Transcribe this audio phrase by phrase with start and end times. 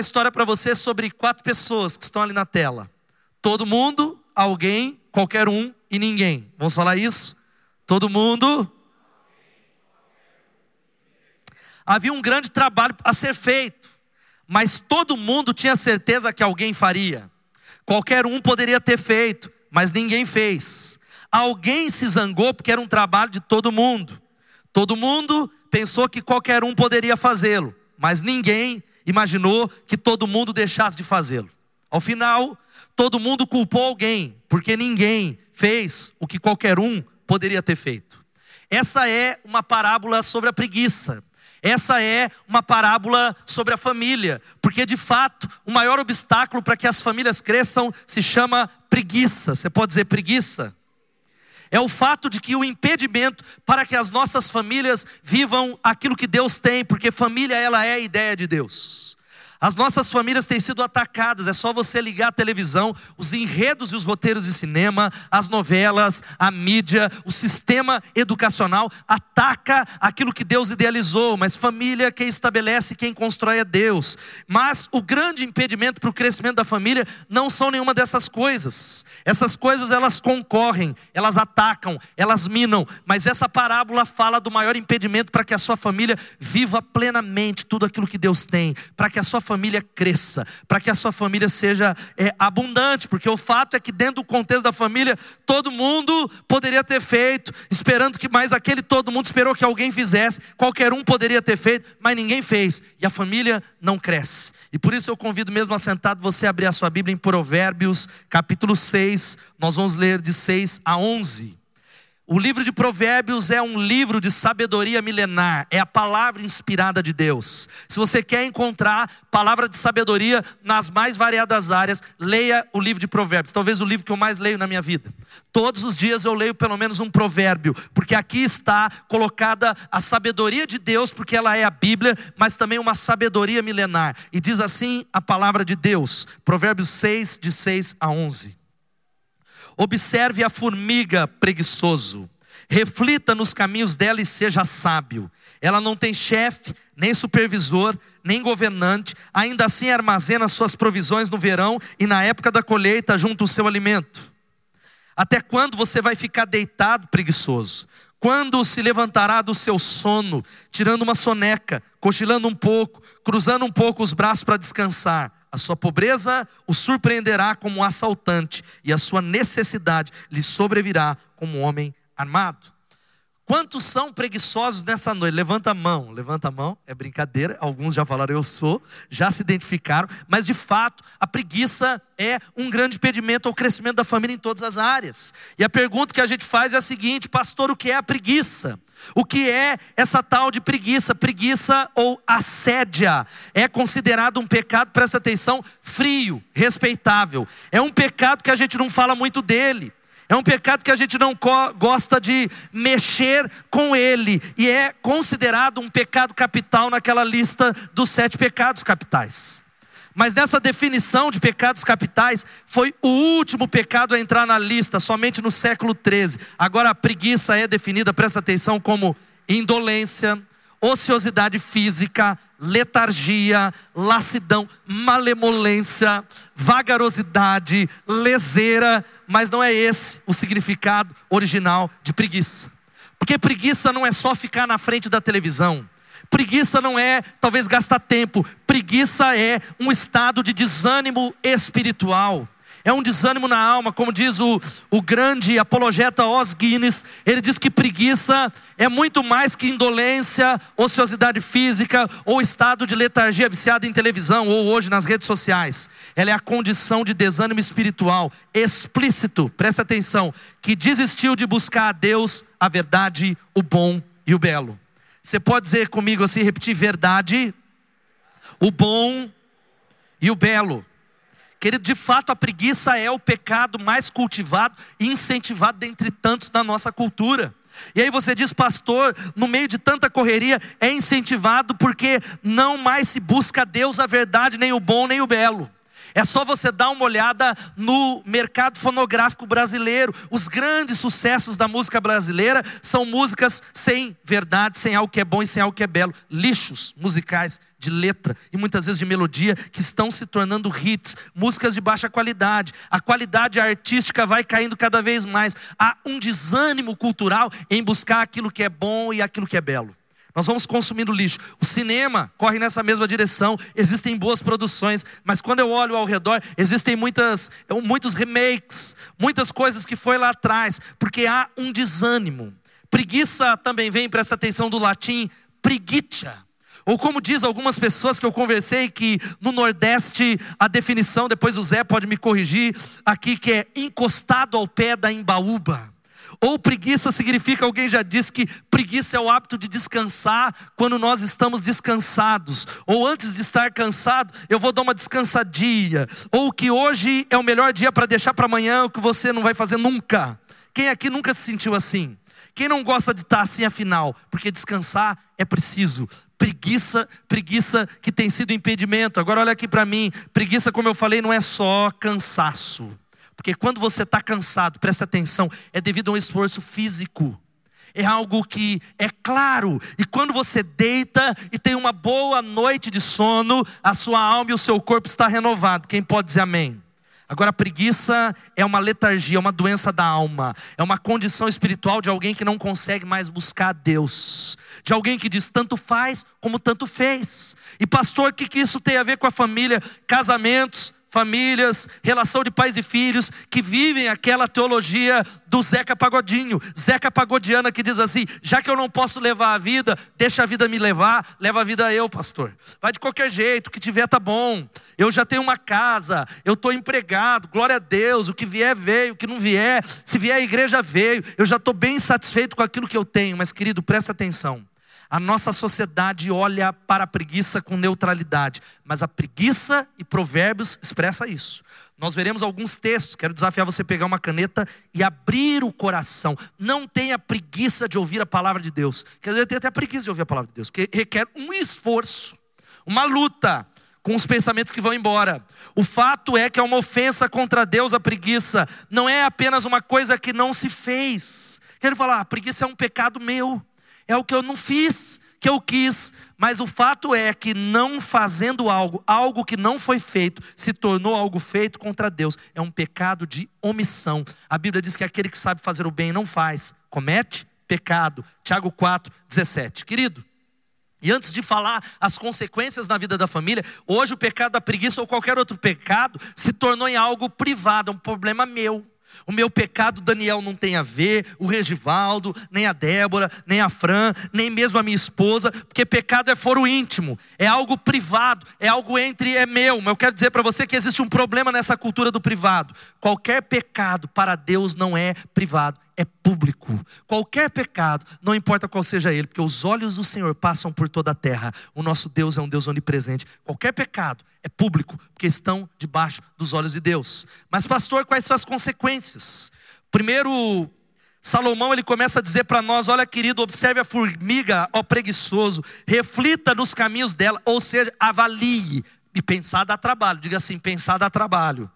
[0.00, 2.90] uma história para você sobre quatro pessoas que estão ali na tela.
[3.42, 6.50] Todo mundo, alguém, qualquer um e ninguém.
[6.56, 7.36] Vamos falar isso?
[7.86, 8.70] Todo mundo.
[11.84, 13.90] Havia um grande trabalho a ser feito,
[14.46, 17.30] mas todo mundo tinha certeza que alguém faria.
[17.84, 20.98] Qualquer um poderia ter feito, mas ninguém fez.
[21.30, 24.18] Alguém se zangou porque era um trabalho de todo mundo.
[24.72, 30.96] Todo mundo pensou que qualquer um poderia fazê-lo, mas ninguém imaginou que todo mundo deixasse
[30.96, 31.50] de fazê-lo.
[31.90, 32.56] Ao final,
[32.94, 38.24] todo mundo culpou alguém, porque ninguém fez o que qualquer um poderia ter feito.
[38.70, 41.22] Essa é uma parábola sobre a preguiça.
[41.62, 46.86] Essa é uma parábola sobre a família, porque de fato o maior obstáculo para que
[46.86, 49.54] as famílias cresçam se chama preguiça.
[49.54, 50.74] Você pode dizer preguiça?
[51.70, 56.26] É o fato de que o impedimento para que as nossas famílias vivam aquilo que
[56.26, 59.16] Deus tem, porque família ela é a ideia de Deus.
[59.60, 63.96] As nossas famílias têm sido atacadas, é só você ligar a televisão, os enredos e
[63.96, 70.70] os roteiros de cinema, as novelas, a mídia, o sistema educacional ataca aquilo que Deus
[70.70, 74.16] idealizou, mas família quem estabelece, quem constrói é Deus.
[74.48, 79.04] Mas o grande impedimento para o crescimento da família não são nenhuma dessas coisas.
[79.26, 85.30] Essas coisas elas concorrem, elas atacam, elas minam, mas essa parábola fala do maior impedimento
[85.30, 89.22] para que a sua família viva plenamente tudo aquilo que Deus tem, para que a
[89.22, 93.80] sua família cresça, para que a sua família seja é, abundante, porque o fato é
[93.80, 98.80] que dentro do contexto da família, todo mundo poderia ter feito, esperando que mais aquele
[98.80, 103.04] todo mundo esperou que alguém fizesse, qualquer um poderia ter feito, mas ninguém fez, e
[103.04, 104.52] a família não cresce.
[104.72, 108.08] E por isso eu convido mesmo assentado você a abrir a sua Bíblia em Provérbios,
[108.28, 111.59] capítulo 6, nós vamos ler de 6 a 11.
[112.32, 117.12] O livro de Provérbios é um livro de sabedoria milenar, é a palavra inspirada de
[117.12, 117.68] Deus.
[117.88, 123.08] Se você quer encontrar palavra de sabedoria nas mais variadas áreas, leia o livro de
[123.08, 125.12] Provérbios, talvez o livro que eu mais leio na minha vida.
[125.52, 130.68] Todos os dias eu leio pelo menos um provérbio, porque aqui está colocada a sabedoria
[130.68, 134.14] de Deus, porque ela é a Bíblia, mas também uma sabedoria milenar.
[134.32, 138.59] E diz assim a palavra de Deus, Provérbios 6, de 6 a 11.
[139.82, 142.28] Observe a formiga preguiçoso.
[142.68, 145.30] Reflita nos caminhos dela e seja sábio.
[145.58, 151.78] Ela não tem chefe, nem supervisor, nem governante, ainda assim armazena suas provisões no verão
[151.98, 154.30] e na época da colheita junto o seu alimento.
[155.16, 157.88] Até quando você vai ficar deitado preguiçoso?
[158.18, 164.02] Quando se levantará do seu sono, tirando uma soneca, cochilando um pouco, cruzando um pouco
[164.02, 165.39] os braços para descansar?
[165.52, 171.58] A sua pobreza o surpreenderá como um assaltante, e a sua necessidade lhe sobrevirá como
[171.58, 172.72] um homem armado.
[173.50, 175.34] Quantos são preguiçosos nessa noite?
[175.34, 179.42] Levanta a mão, levanta a mão, é brincadeira, alguns já falaram eu sou, já se
[179.42, 184.38] identificaram, mas de fato a preguiça é um grande impedimento ao crescimento da família em
[184.38, 185.34] todas as áreas.
[185.58, 188.02] E a pergunta que a gente faz é a seguinte: pastor, o que é a
[188.04, 188.78] preguiça?
[189.14, 191.14] O que é essa tal de preguiça?
[191.14, 197.46] Preguiça ou assédia é considerado um pecado, presta atenção, frio, respeitável.
[197.70, 199.92] É um pecado que a gente não fala muito dele.
[200.28, 201.36] É um pecado que a gente não
[201.76, 204.40] gosta de mexer com ele.
[204.56, 209.64] E é considerado um pecado capital naquela lista dos sete pecados capitais.
[210.14, 215.40] Mas nessa definição de pecados capitais, foi o último pecado a entrar na lista, somente
[215.40, 216.38] no século 13.
[216.58, 219.16] Agora a preguiça é definida, presta atenção, como
[219.48, 220.40] indolência,
[220.80, 232.12] ociosidade física, letargia, lassidão, malemolência, vagarosidade, leseira, mas não é esse o significado original de
[232.12, 232.70] preguiça.
[233.18, 235.88] Porque preguiça não é só ficar na frente da televisão.
[236.28, 242.48] Preguiça não é talvez gastar tempo, preguiça é um estado de desânimo espiritual.
[242.84, 247.04] É um desânimo na alma, como diz o, o grande apologeta Os Guinness.
[247.26, 253.48] Ele diz que preguiça é muito mais que indolência, ociosidade física ou estado de letargia
[253.48, 255.90] viciada em televisão ou hoje nas redes sociais.
[256.14, 260.32] Ela é a condição de desânimo espiritual explícito, presta atenção,
[260.62, 264.78] que desistiu de buscar a Deus, a verdade, o bom e o belo.
[265.24, 267.52] Você pode dizer comigo assim, repetir: verdade,
[268.58, 269.30] o bom
[270.20, 270.84] e o belo.
[271.58, 276.64] Querido, de fato a preguiça é o pecado mais cultivado e incentivado dentre tantos da
[276.64, 277.54] nossa cultura.
[277.94, 283.08] E aí você diz, pastor, no meio de tanta correria, é incentivado porque não mais
[283.08, 285.70] se busca a Deus, a verdade, nem o bom, nem o belo.
[286.14, 290.14] É só você dar uma olhada no mercado fonográfico brasileiro.
[290.30, 295.42] Os grandes sucessos da música brasileira são músicas sem verdade, sem algo que é bom
[295.42, 296.14] e sem algo que é belo.
[296.30, 301.74] Lixos musicais de letra e muitas vezes de melodia que estão se tornando hits, músicas
[301.74, 302.72] de baixa qualidade.
[302.90, 305.56] A qualidade artística vai caindo cada vez mais.
[305.78, 309.96] Há um desânimo cultural em buscar aquilo que é bom e aquilo que é belo.
[310.34, 311.38] Nós vamos consumindo lixo.
[311.60, 313.56] O cinema corre nessa mesma direção.
[313.74, 317.50] Existem boas produções, mas quando eu olho ao redor, existem muitas,
[317.82, 322.54] muitos remakes, muitas coisas que foi lá atrás, porque há um desânimo.
[322.90, 325.30] Preguiça também vem, presta atenção do latim,
[325.62, 326.34] preguitia.
[326.86, 331.62] Ou como diz algumas pessoas que eu conversei, que no Nordeste a definição, depois o
[331.62, 332.74] Zé pode me corrigir,
[333.04, 335.92] aqui que é encostado ao pé da embaúba.
[336.40, 341.22] Ou preguiça significa, alguém já disse que preguiça é o hábito de descansar quando nós
[341.22, 342.66] estamos descansados.
[342.86, 346.06] Ou antes de estar cansado, eu vou dar uma descansadinha.
[346.30, 349.42] Ou que hoje é o melhor dia para deixar para amanhã o que você não
[349.42, 350.38] vai fazer nunca.
[350.72, 352.16] Quem aqui nunca se sentiu assim?
[352.54, 354.14] Quem não gosta de estar assim afinal?
[354.30, 356.08] Porque descansar é preciso.
[356.36, 359.20] Preguiça, preguiça que tem sido impedimento.
[359.20, 362.90] Agora olha aqui para mim, preguiça, como eu falei, não é só cansaço.
[363.40, 367.40] Porque quando você está cansado, presta atenção, é devido a um esforço físico.
[367.94, 373.00] É algo que é claro, e quando você deita e tem uma boa noite de
[373.00, 375.88] sono, a sua alma e o seu corpo está renovado.
[375.88, 376.82] Quem pode dizer amém?
[377.26, 382.02] Agora, a preguiça é uma letargia, é uma doença da alma, é uma condição espiritual
[382.02, 386.58] de alguém que não consegue mais buscar Deus, de alguém que diz tanto faz como
[386.58, 387.56] tanto fez.
[387.78, 389.82] E, pastor, o que, que isso tem a ver com a família?
[390.06, 397.10] Casamentos, famílias, relação de pais e filhos que vivem aquela teologia do Zeca Pagodinho, Zeca
[397.10, 400.68] Pagodiana que diz assim: já que eu não posso levar a vida, deixa a vida
[400.68, 402.56] me levar, leva a vida eu, pastor.
[402.80, 404.66] Vai de qualquer jeito, o que tiver tá bom.
[404.96, 409.14] Eu já tenho uma casa, eu estou empregado, glória a Deus, o que vier veio,
[409.14, 412.62] o que não vier, se vier a igreja veio, eu já estou bem satisfeito com
[412.62, 414.69] aquilo que eu tenho, mas querido, presta atenção.
[415.10, 421.26] A nossa sociedade olha para a preguiça com neutralidade, mas a preguiça e provérbios expressa
[421.26, 421.64] isso.
[421.98, 426.38] Nós veremos alguns textos, quero desafiar você a pegar uma caneta e abrir o coração.
[426.56, 429.04] Não tenha preguiça de ouvir a palavra de Deus.
[429.20, 432.38] Quer dizer, tem até preguiça de ouvir a palavra de Deus, porque requer um esforço,
[432.86, 433.66] uma luta
[434.04, 435.44] com os pensamentos que vão embora.
[435.74, 439.82] O fato é que é uma ofensa contra Deus a preguiça, não é apenas uma
[439.82, 441.60] coisa que não se fez.
[441.80, 443.60] Quero falar, a ah, preguiça é um pecado meu
[444.10, 448.00] é o que eu não fiz, que eu quis, mas o fato é que não
[448.00, 452.36] fazendo algo, algo que não foi feito, se tornou algo feito contra Deus.
[452.52, 454.24] É um pecado de omissão.
[454.48, 458.24] A Bíblia diz que aquele que sabe fazer o bem não faz, comete pecado.
[458.42, 459.84] Tiago 4, 17.
[459.84, 460.24] Querido,
[461.00, 465.00] e antes de falar as consequências na vida da família, hoje o pecado da preguiça
[465.00, 468.84] ou qualquer outro pecado se tornou em algo privado, é um problema meu.
[469.26, 473.68] O meu pecado, Daniel, não tem a ver, o Regivaldo, nem a Débora, nem a
[473.68, 478.68] Fran, nem mesmo a minha esposa, porque pecado é foro íntimo, é algo privado, é
[478.68, 479.78] algo entre, é meu.
[479.80, 482.74] Mas eu quero dizer para você que existe um problema nessa cultura do privado.
[482.98, 486.78] Qualquer pecado para Deus não é privado, é público.
[487.06, 491.10] Qualquer pecado, não importa qual seja ele, porque os olhos do Senhor passam por toda
[491.10, 491.52] a terra.
[491.74, 493.26] O nosso Deus é um Deus onipresente.
[493.44, 497.26] Qualquer pecado é público, porque estão debaixo dos olhos de Deus.
[497.50, 499.52] Mas, pastor, quais são as consequências?
[499.90, 500.70] Primeiro,
[501.22, 506.54] Salomão ele começa a dizer para nós: olha, querido, observe a formiga, ó preguiçoso, reflita
[506.54, 508.84] nos caminhos dela, ou seja, avalie.
[509.14, 511.70] E pensar dá trabalho, diga assim: pensar dá trabalho.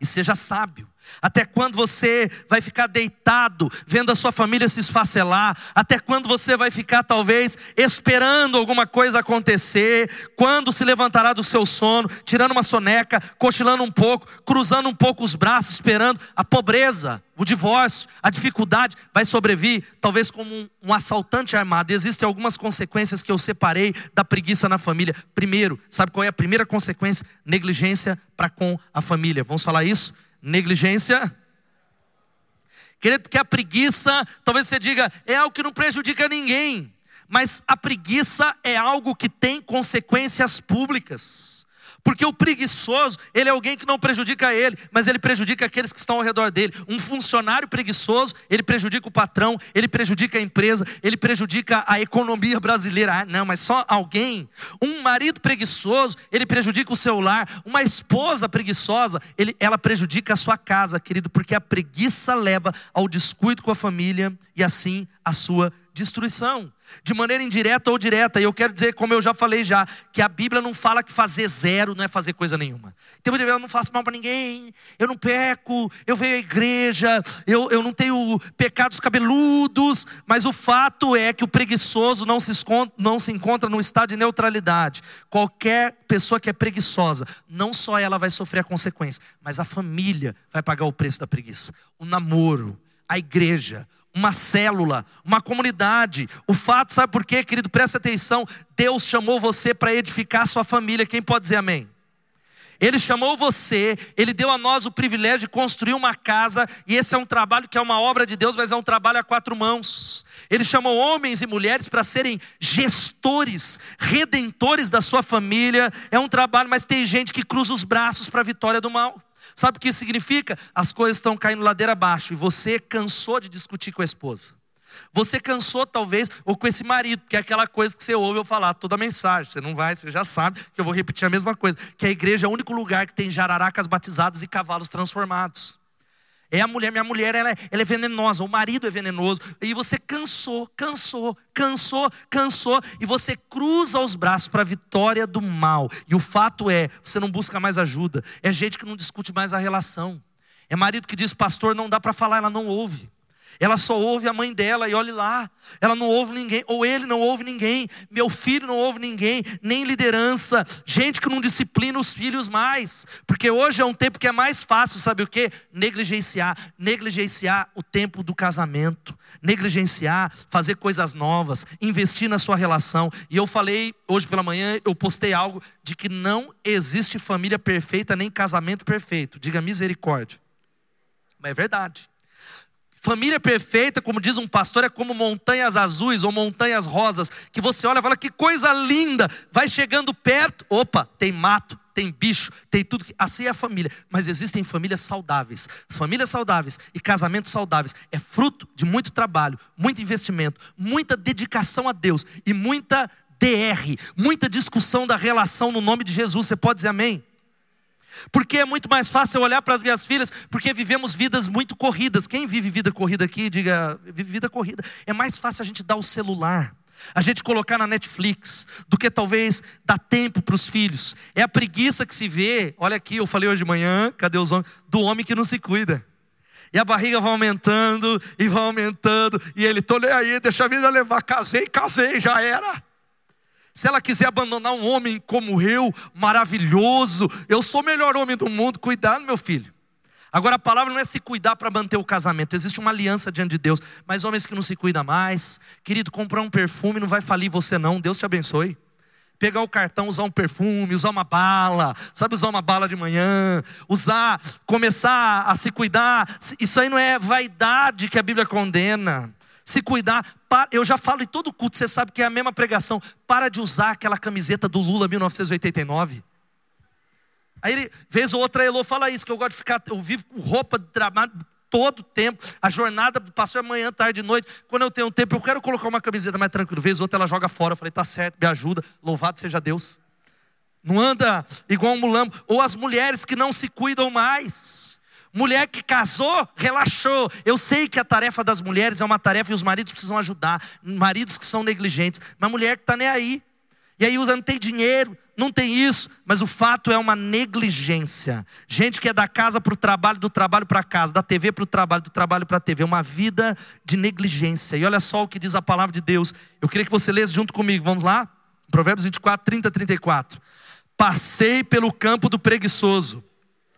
[0.00, 0.88] E seja sábio.
[1.20, 5.56] Até quando você vai ficar deitado, vendo a sua família se esfacelar?
[5.74, 10.10] Até quando você vai ficar, talvez, esperando alguma coisa acontecer?
[10.36, 15.24] Quando se levantará do seu sono, tirando uma soneca, cochilando um pouco, cruzando um pouco
[15.24, 16.20] os braços, esperando?
[16.36, 21.92] A pobreza, o divórcio, a dificuldade vai sobrevir, talvez como um, um assaltante armado.
[21.92, 25.14] Existem algumas consequências que eu separei da preguiça na família.
[25.34, 27.26] Primeiro, sabe qual é a primeira consequência?
[27.44, 29.44] Negligência para com a família.
[29.44, 30.14] Vamos falar isso?
[30.44, 31.34] Negligência.
[33.00, 36.94] Querido, porque a preguiça, talvez você diga, é algo que não prejudica ninguém.
[37.26, 41.63] Mas a preguiça é algo que tem consequências públicas.
[42.04, 45.98] Porque o preguiçoso, ele é alguém que não prejudica ele, mas ele prejudica aqueles que
[45.98, 46.74] estão ao redor dele.
[46.86, 52.60] Um funcionário preguiçoso, ele prejudica o patrão, ele prejudica a empresa, ele prejudica a economia
[52.60, 53.20] brasileira.
[53.20, 54.46] Ah, não, mas só alguém.
[54.82, 57.62] Um marido preguiçoso, ele prejudica o seu lar.
[57.64, 63.08] Uma esposa preguiçosa, ele, ela prejudica a sua casa, querido, porque a preguiça leva ao
[63.08, 66.70] descuido com a família e assim a sua destruição.
[67.02, 68.40] De maneira indireta ou direta.
[68.40, 71.12] E eu quero dizer, como eu já falei já, que a Bíblia não fala que
[71.12, 72.94] fazer zero não é fazer coisa nenhuma.
[73.20, 77.70] Então eu não faço mal para ninguém, eu não peco, eu venho à igreja, eu,
[77.70, 82.50] eu não tenho pecados cabeludos, mas o fato é que o preguiçoso não se,
[82.98, 85.02] não se encontra num estado de neutralidade.
[85.30, 90.34] Qualquer pessoa que é preguiçosa, não só ela vai sofrer a consequência, mas a família
[90.52, 91.72] vai pagar o preço da preguiça.
[91.98, 96.28] O namoro, a igreja, uma célula, uma comunidade.
[96.46, 97.68] O fato, sabe por quê, querido?
[97.68, 98.46] Presta atenção.
[98.76, 101.04] Deus chamou você para edificar a sua família.
[101.04, 101.88] Quem pode dizer amém?
[102.80, 107.14] Ele chamou você, ele deu a nós o privilégio de construir uma casa, e esse
[107.14, 109.54] é um trabalho que é uma obra de Deus, mas é um trabalho a quatro
[109.54, 110.24] mãos.
[110.50, 115.92] Ele chamou homens e mulheres para serem gestores, redentores da sua família.
[116.10, 119.20] É um trabalho, mas tem gente que cruza os braços para a vitória do mal.
[119.54, 120.58] Sabe o que isso significa?
[120.74, 124.54] As coisas estão caindo ladeira abaixo e você cansou de discutir com a esposa.
[125.12, 128.44] Você cansou, talvez, ou com esse marido, que é aquela coisa que você ouve eu
[128.44, 129.50] falar toda a mensagem.
[129.50, 131.76] Você não vai, você já sabe que eu vou repetir a mesma coisa.
[131.96, 135.78] Que a igreja é o único lugar que tem jararacas batizadas e cavalos transformados.
[136.50, 139.40] É a mulher, minha mulher, ela é, ela é venenosa, o marido é venenoso.
[139.60, 142.80] E você cansou, cansou, cansou, cansou.
[143.00, 145.90] E você cruza os braços para a vitória do mal.
[146.08, 148.22] E o fato é, você não busca mais ajuda.
[148.42, 150.22] É gente que não discute mais a relação.
[150.68, 153.10] É marido que diz, pastor, não dá para falar, ela não ouve.
[153.58, 155.50] Ela só ouve a mãe dela e olhe lá.
[155.80, 157.88] Ela não ouve ninguém, ou ele não ouve ninguém.
[158.10, 160.66] Meu filho não ouve ninguém, nem liderança.
[160.84, 163.06] Gente que não disciplina os filhos mais.
[163.26, 165.50] Porque hoje é um tempo que é mais fácil, sabe o que?
[165.72, 166.56] Negligenciar.
[166.78, 169.16] Negligenciar o tempo do casamento.
[169.42, 173.10] Negligenciar, fazer coisas novas, investir na sua relação.
[173.28, 178.16] E eu falei hoje pela manhã, eu postei algo de que não existe família perfeita
[178.16, 179.38] nem casamento perfeito.
[179.38, 180.40] Diga misericórdia.
[181.38, 182.08] Mas é verdade.
[183.04, 187.86] Família perfeita, como diz um pastor, é como montanhas azuis ou montanhas rosas, que você
[187.86, 192.82] olha e fala que coisa linda, vai chegando perto, opa, tem mato, tem bicho, tem
[192.82, 193.04] tudo.
[193.18, 193.92] Assim é a família.
[194.08, 195.68] Mas existem famílias saudáveis.
[195.90, 201.92] Famílias saudáveis e casamentos saudáveis é fruto de muito trabalho, muito investimento, muita dedicação a
[201.92, 206.46] Deus e muita DR, muita discussão da relação no nome de Jesus.
[206.46, 207.22] Você pode dizer amém?
[208.30, 212.26] Porque é muito mais fácil olhar para as minhas filhas, porque vivemos vidas muito corridas.
[212.26, 214.82] Quem vive vida corrida aqui, diga, vive vida corrida.
[215.06, 216.74] É mais fácil a gente dar o celular,
[217.14, 221.14] a gente colocar na Netflix, do que talvez dar tempo para os filhos.
[221.34, 224.52] É a preguiça que se vê, olha aqui, eu falei hoje de manhã, cadê os
[224.52, 224.66] homens?
[224.88, 226.04] Do homem que não se cuida.
[226.72, 230.68] E a barriga vai aumentando, e vai aumentando, e ele, tô nem aí, deixa a
[230.68, 232.82] vida levar, casei, casei, já era.
[233.74, 238.48] Se ela quiser abandonar um homem como eu, maravilhoso, eu sou o melhor homem do
[238.48, 239.74] mundo, cuidado, meu filho.
[240.30, 243.50] Agora a palavra não é se cuidar para manter o casamento, existe uma aliança diante
[243.50, 243.80] de Deus.
[244.06, 247.76] Mas homens que não se cuidam mais, querido, comprar um perfume não vai falir você
[247.76, 248.76] não, Deus te abençoe.
[249.40, 253.62] Pegar o cartão, usar um perfume, usar uma bala, sabe usar uma bala de manhã,
[253.88, 259.34] usar, começar a se cuidar, isso aí não é vaidade que a Bíblia condena
[259.64, 260.24] se cuidar.
[260.70, 263.00] Eu já falo em todo culto, você sabe que é a mesma pregação.
[263.26, 266.22] Para de usar aquela camiseta do Lula 1989.
[267.62, 270.24] Aí ele, vez ou outra, Elô fala isso, que eu gosto de ficar, eu vivo
[270.26, 271.32] com roupa trabalho
[271.70, 272.44] todo tempo.
[272.60, 274.46] A jornada passou amanhã, tarde, noite.
[274.68, 276.80] Quando eu tenho tempo, eu quero colocar uma camiseta mais tranquila.
[276.80, 277.72] Vez ou outra ela joga fora.
[277.72, 278.84] Eu falei, tá certo, me ajuda.
[279.02, 279.98] Louvado seja Deus.
[280.84, 282.32] Não anda igual um mulambo.
[282.46, 284.93] Ou as mulheres que não se cuidam mais.
[285.34, 287.28] Mulher que casou, relaxou.
[287.44, 290.62] Eu sei que a tarefa das mulheres é uma tarefa e os maridos precisam ajudar.
[290.80, 292.20] Maridos que são negligentes.
[292.38, 293.42] Mas mulher que está nem aí.
[293.98, 296.08] E aí usa, não tem dinheiro, não tem isso.
[296.24, 298.46] Mas o fato é uma negligência.
[298.68, 301.64] Gente que é da casa para o trabalho, do trabalho para casa, da TV para
[301.64, 302.84] o trabalho, do trabalho para a TV.
[302.84, 304.76] Uma vida de negligência.
[304.76, 306.32] E olha só o que diz a palavra de Deus.
[306.62, 307.84] Eu queria que você lesse junto comigo.
[307.84, 308.28] Vamos lá?
[308.70, 310.40] Provérbios 24, 30, 34.
[310.96, 313.24] Passei pelo campo do preguiçoso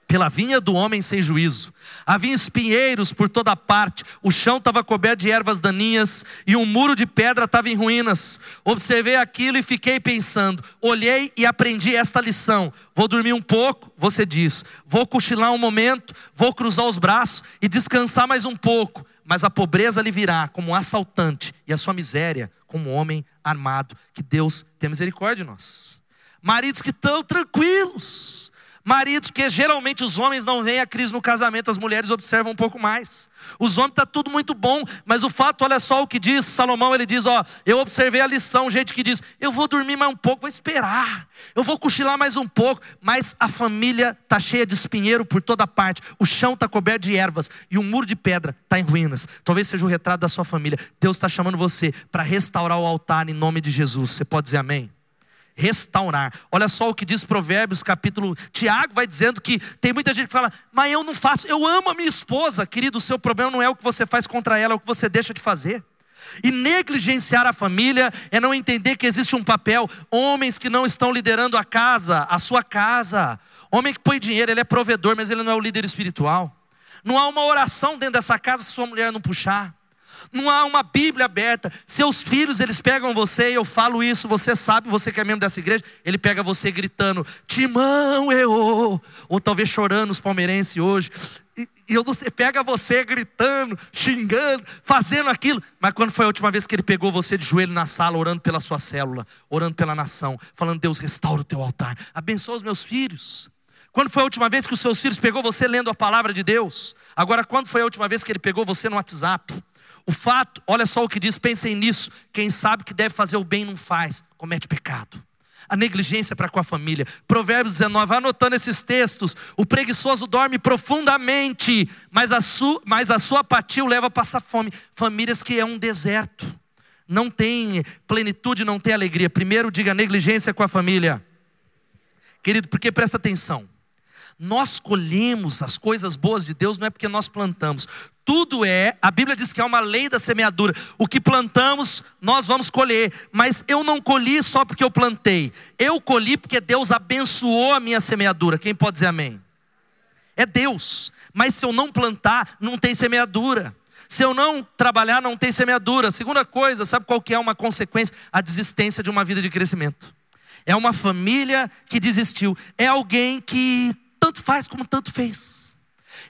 [0.06, 1.72] pela vinha do homem sem juízo.
[2.04, 6.94] Havia espinheiros por toda parte, o chão estava coberto de ervas daninhas e um muro
[6.94, 8.38] de pedra estava em ruínas.
[8.64, 10.62] Observei aquilo e fiquei pensando.
[10.80, 12.72] Olhei e aprendi esta lição.
[12.94, 14.64] Vou dormir um pouco, você diz.
[14.86, 19.04] Vou cochilar um momento, vou cruzar os braços e descansar mais um pouco.
[19.24, 23.24] Mas a pobreza lhe virá como um assaltante e a sua miséria como um homem
[23.42, 23.96] armado.
[24.14, 26.00] Que Deus tenha misericórdia de nós.
[26.40, 28.52] Maridos que estão tranquilos
[28.86, 32.54] Maridos, que geralmente os homens não veem a crise no casamento, as mulheres observam um
[32.54, 33.28] pouco mais.
[33.58, 36.94] Os homens está tudo muito bom, mas o fato, olha só o que diz Salomão,
[36.94, 40.16] ele diz, ó, eu observei a lição, gente que diz, eu vou dormir mais um
[40.16, 44.74] pouco, vou esperar, eu vou cochilar mais um pouco, mas a família está cheia de
[44.74, 48.54] espinheiro por toda parte, o chão está coberto de ervas e o muro de pedra
[48.62, 49.26] está em ruínas.
[49.42, 50.78] Talvez seja o retrato da sua família.
[51.00, 54.12] Deus está chamando você para restaurar o altar em nome de Jesus.
[54.12, 54.95] Você pode dizer amém?
[55.56, 56.32] Restaurar.
[56.52, 58.36] Olha só o que diz Provérbios, capítulo.
[58.52, 61.88] Tiago vai dizendo que tem muita gente que fala, mas eu não faço, eu amo
[61.88, 62.66] a minha esposa.
[62.66, 64.86] Querido, o seu problema não é o que você faz contra ela, é o que
[64.86, 65.82] você deixa de fazer.
[66.44, 69.88] E negligenciar a família é não entender que existe um papel.
[70.10, 73.40] Homens que não estão liderando a casa, a sua casa.
[73.70, 76.54] Homem que põe dinheiro, ele é provedor, mas ele não é o líder espiritual.
[77.02, 79.74] Não há uma oração dentro dessa casa se sua mulher não puxar
[80.32, 81.72] não há uma Bíblia aberta.
[81.86, 85.60] Seus filhos, eles pegam você, eu falo isso, você sabe, você que é membro dessa
[85.60, 91.10] igreja, ele pega você gritando, Timão, eu, ou talvez chorando os palmeirenses hoje.
[91.56, 95.62] E, e eu você pega você gritando, xingando, fazendo aquilo.
[95.80, 98.42] Mas quando foi a última vez que ele pegou você de joelho na sala, orando
[98.42, 102.84] pela sua célula, orando pela nação, falando, Deus, restaura o teu altar, abençoa os meus
[102.84, 103.50] filhos.
[103.90, 106.42] Quando foi a última vez que os seus filhos pegou você lendo a palavra de
[106.42, 106.94] Deus?
[107.16, 109.54] Agora, quando foi a última vez que ele pegou você no WhatsApp?
[110.06, 112.10] O fato, olha só o que diz, pensem nisso.
[112.32, 115.20] Quem sabe que deve fazer o bem não faz, comete pecado.
[115.68, 117.04] A negligência para com a família.
[117.26, 119.34] Provérbios 19, vai anotando esses textos.
[119.56, 124.40] O preguiçoso dorme profundamente, mas a, su, mas a sua apatia o leva a passar
[124.40, 124.70] fome.
[124.94, 126.46] Famílias que é um deserto.
[127.08, 129.28] Não tem plenitude, não tem alegria.
[129.28, 131.24] Primeiro, diga negligência com a família.
[132.44, 133.68] Querido, porque presta atenção.
[134.38, 137.88] Nós colhemos as coisas boas de Deus não é porque nós plantamos.
[138.22, 140.74] Tudo é, a Bíblia diz que é uma lei da semeadura.
[140.98, 143.12] O que plantamos, nós vamos colher.
[143.32, 145.52] Mas eu não colhi só porque eu plantei.
[145.78, 148.58] Eu colhi porque Deus abençoou a minha semeadura.
[148.58, 149.40] Quem pode dizer amém?
[150.36, 151.12] É Deus.
[151.32, 153.74] Mas se eu não plantar, não tem semeadura.
[154.08, 156.10] Se eu não trabalhar, não tem semeadura.
[156.10, 158.14] Segunda coisa, sabe qual que é uma consequência?
[158.30, 160.14] A desistência de uma vida de crescimento.
[160.66, 162.56] É uma família que desistiu.
[162.76, 165.66] É alguém que tanto faz como tanto fez.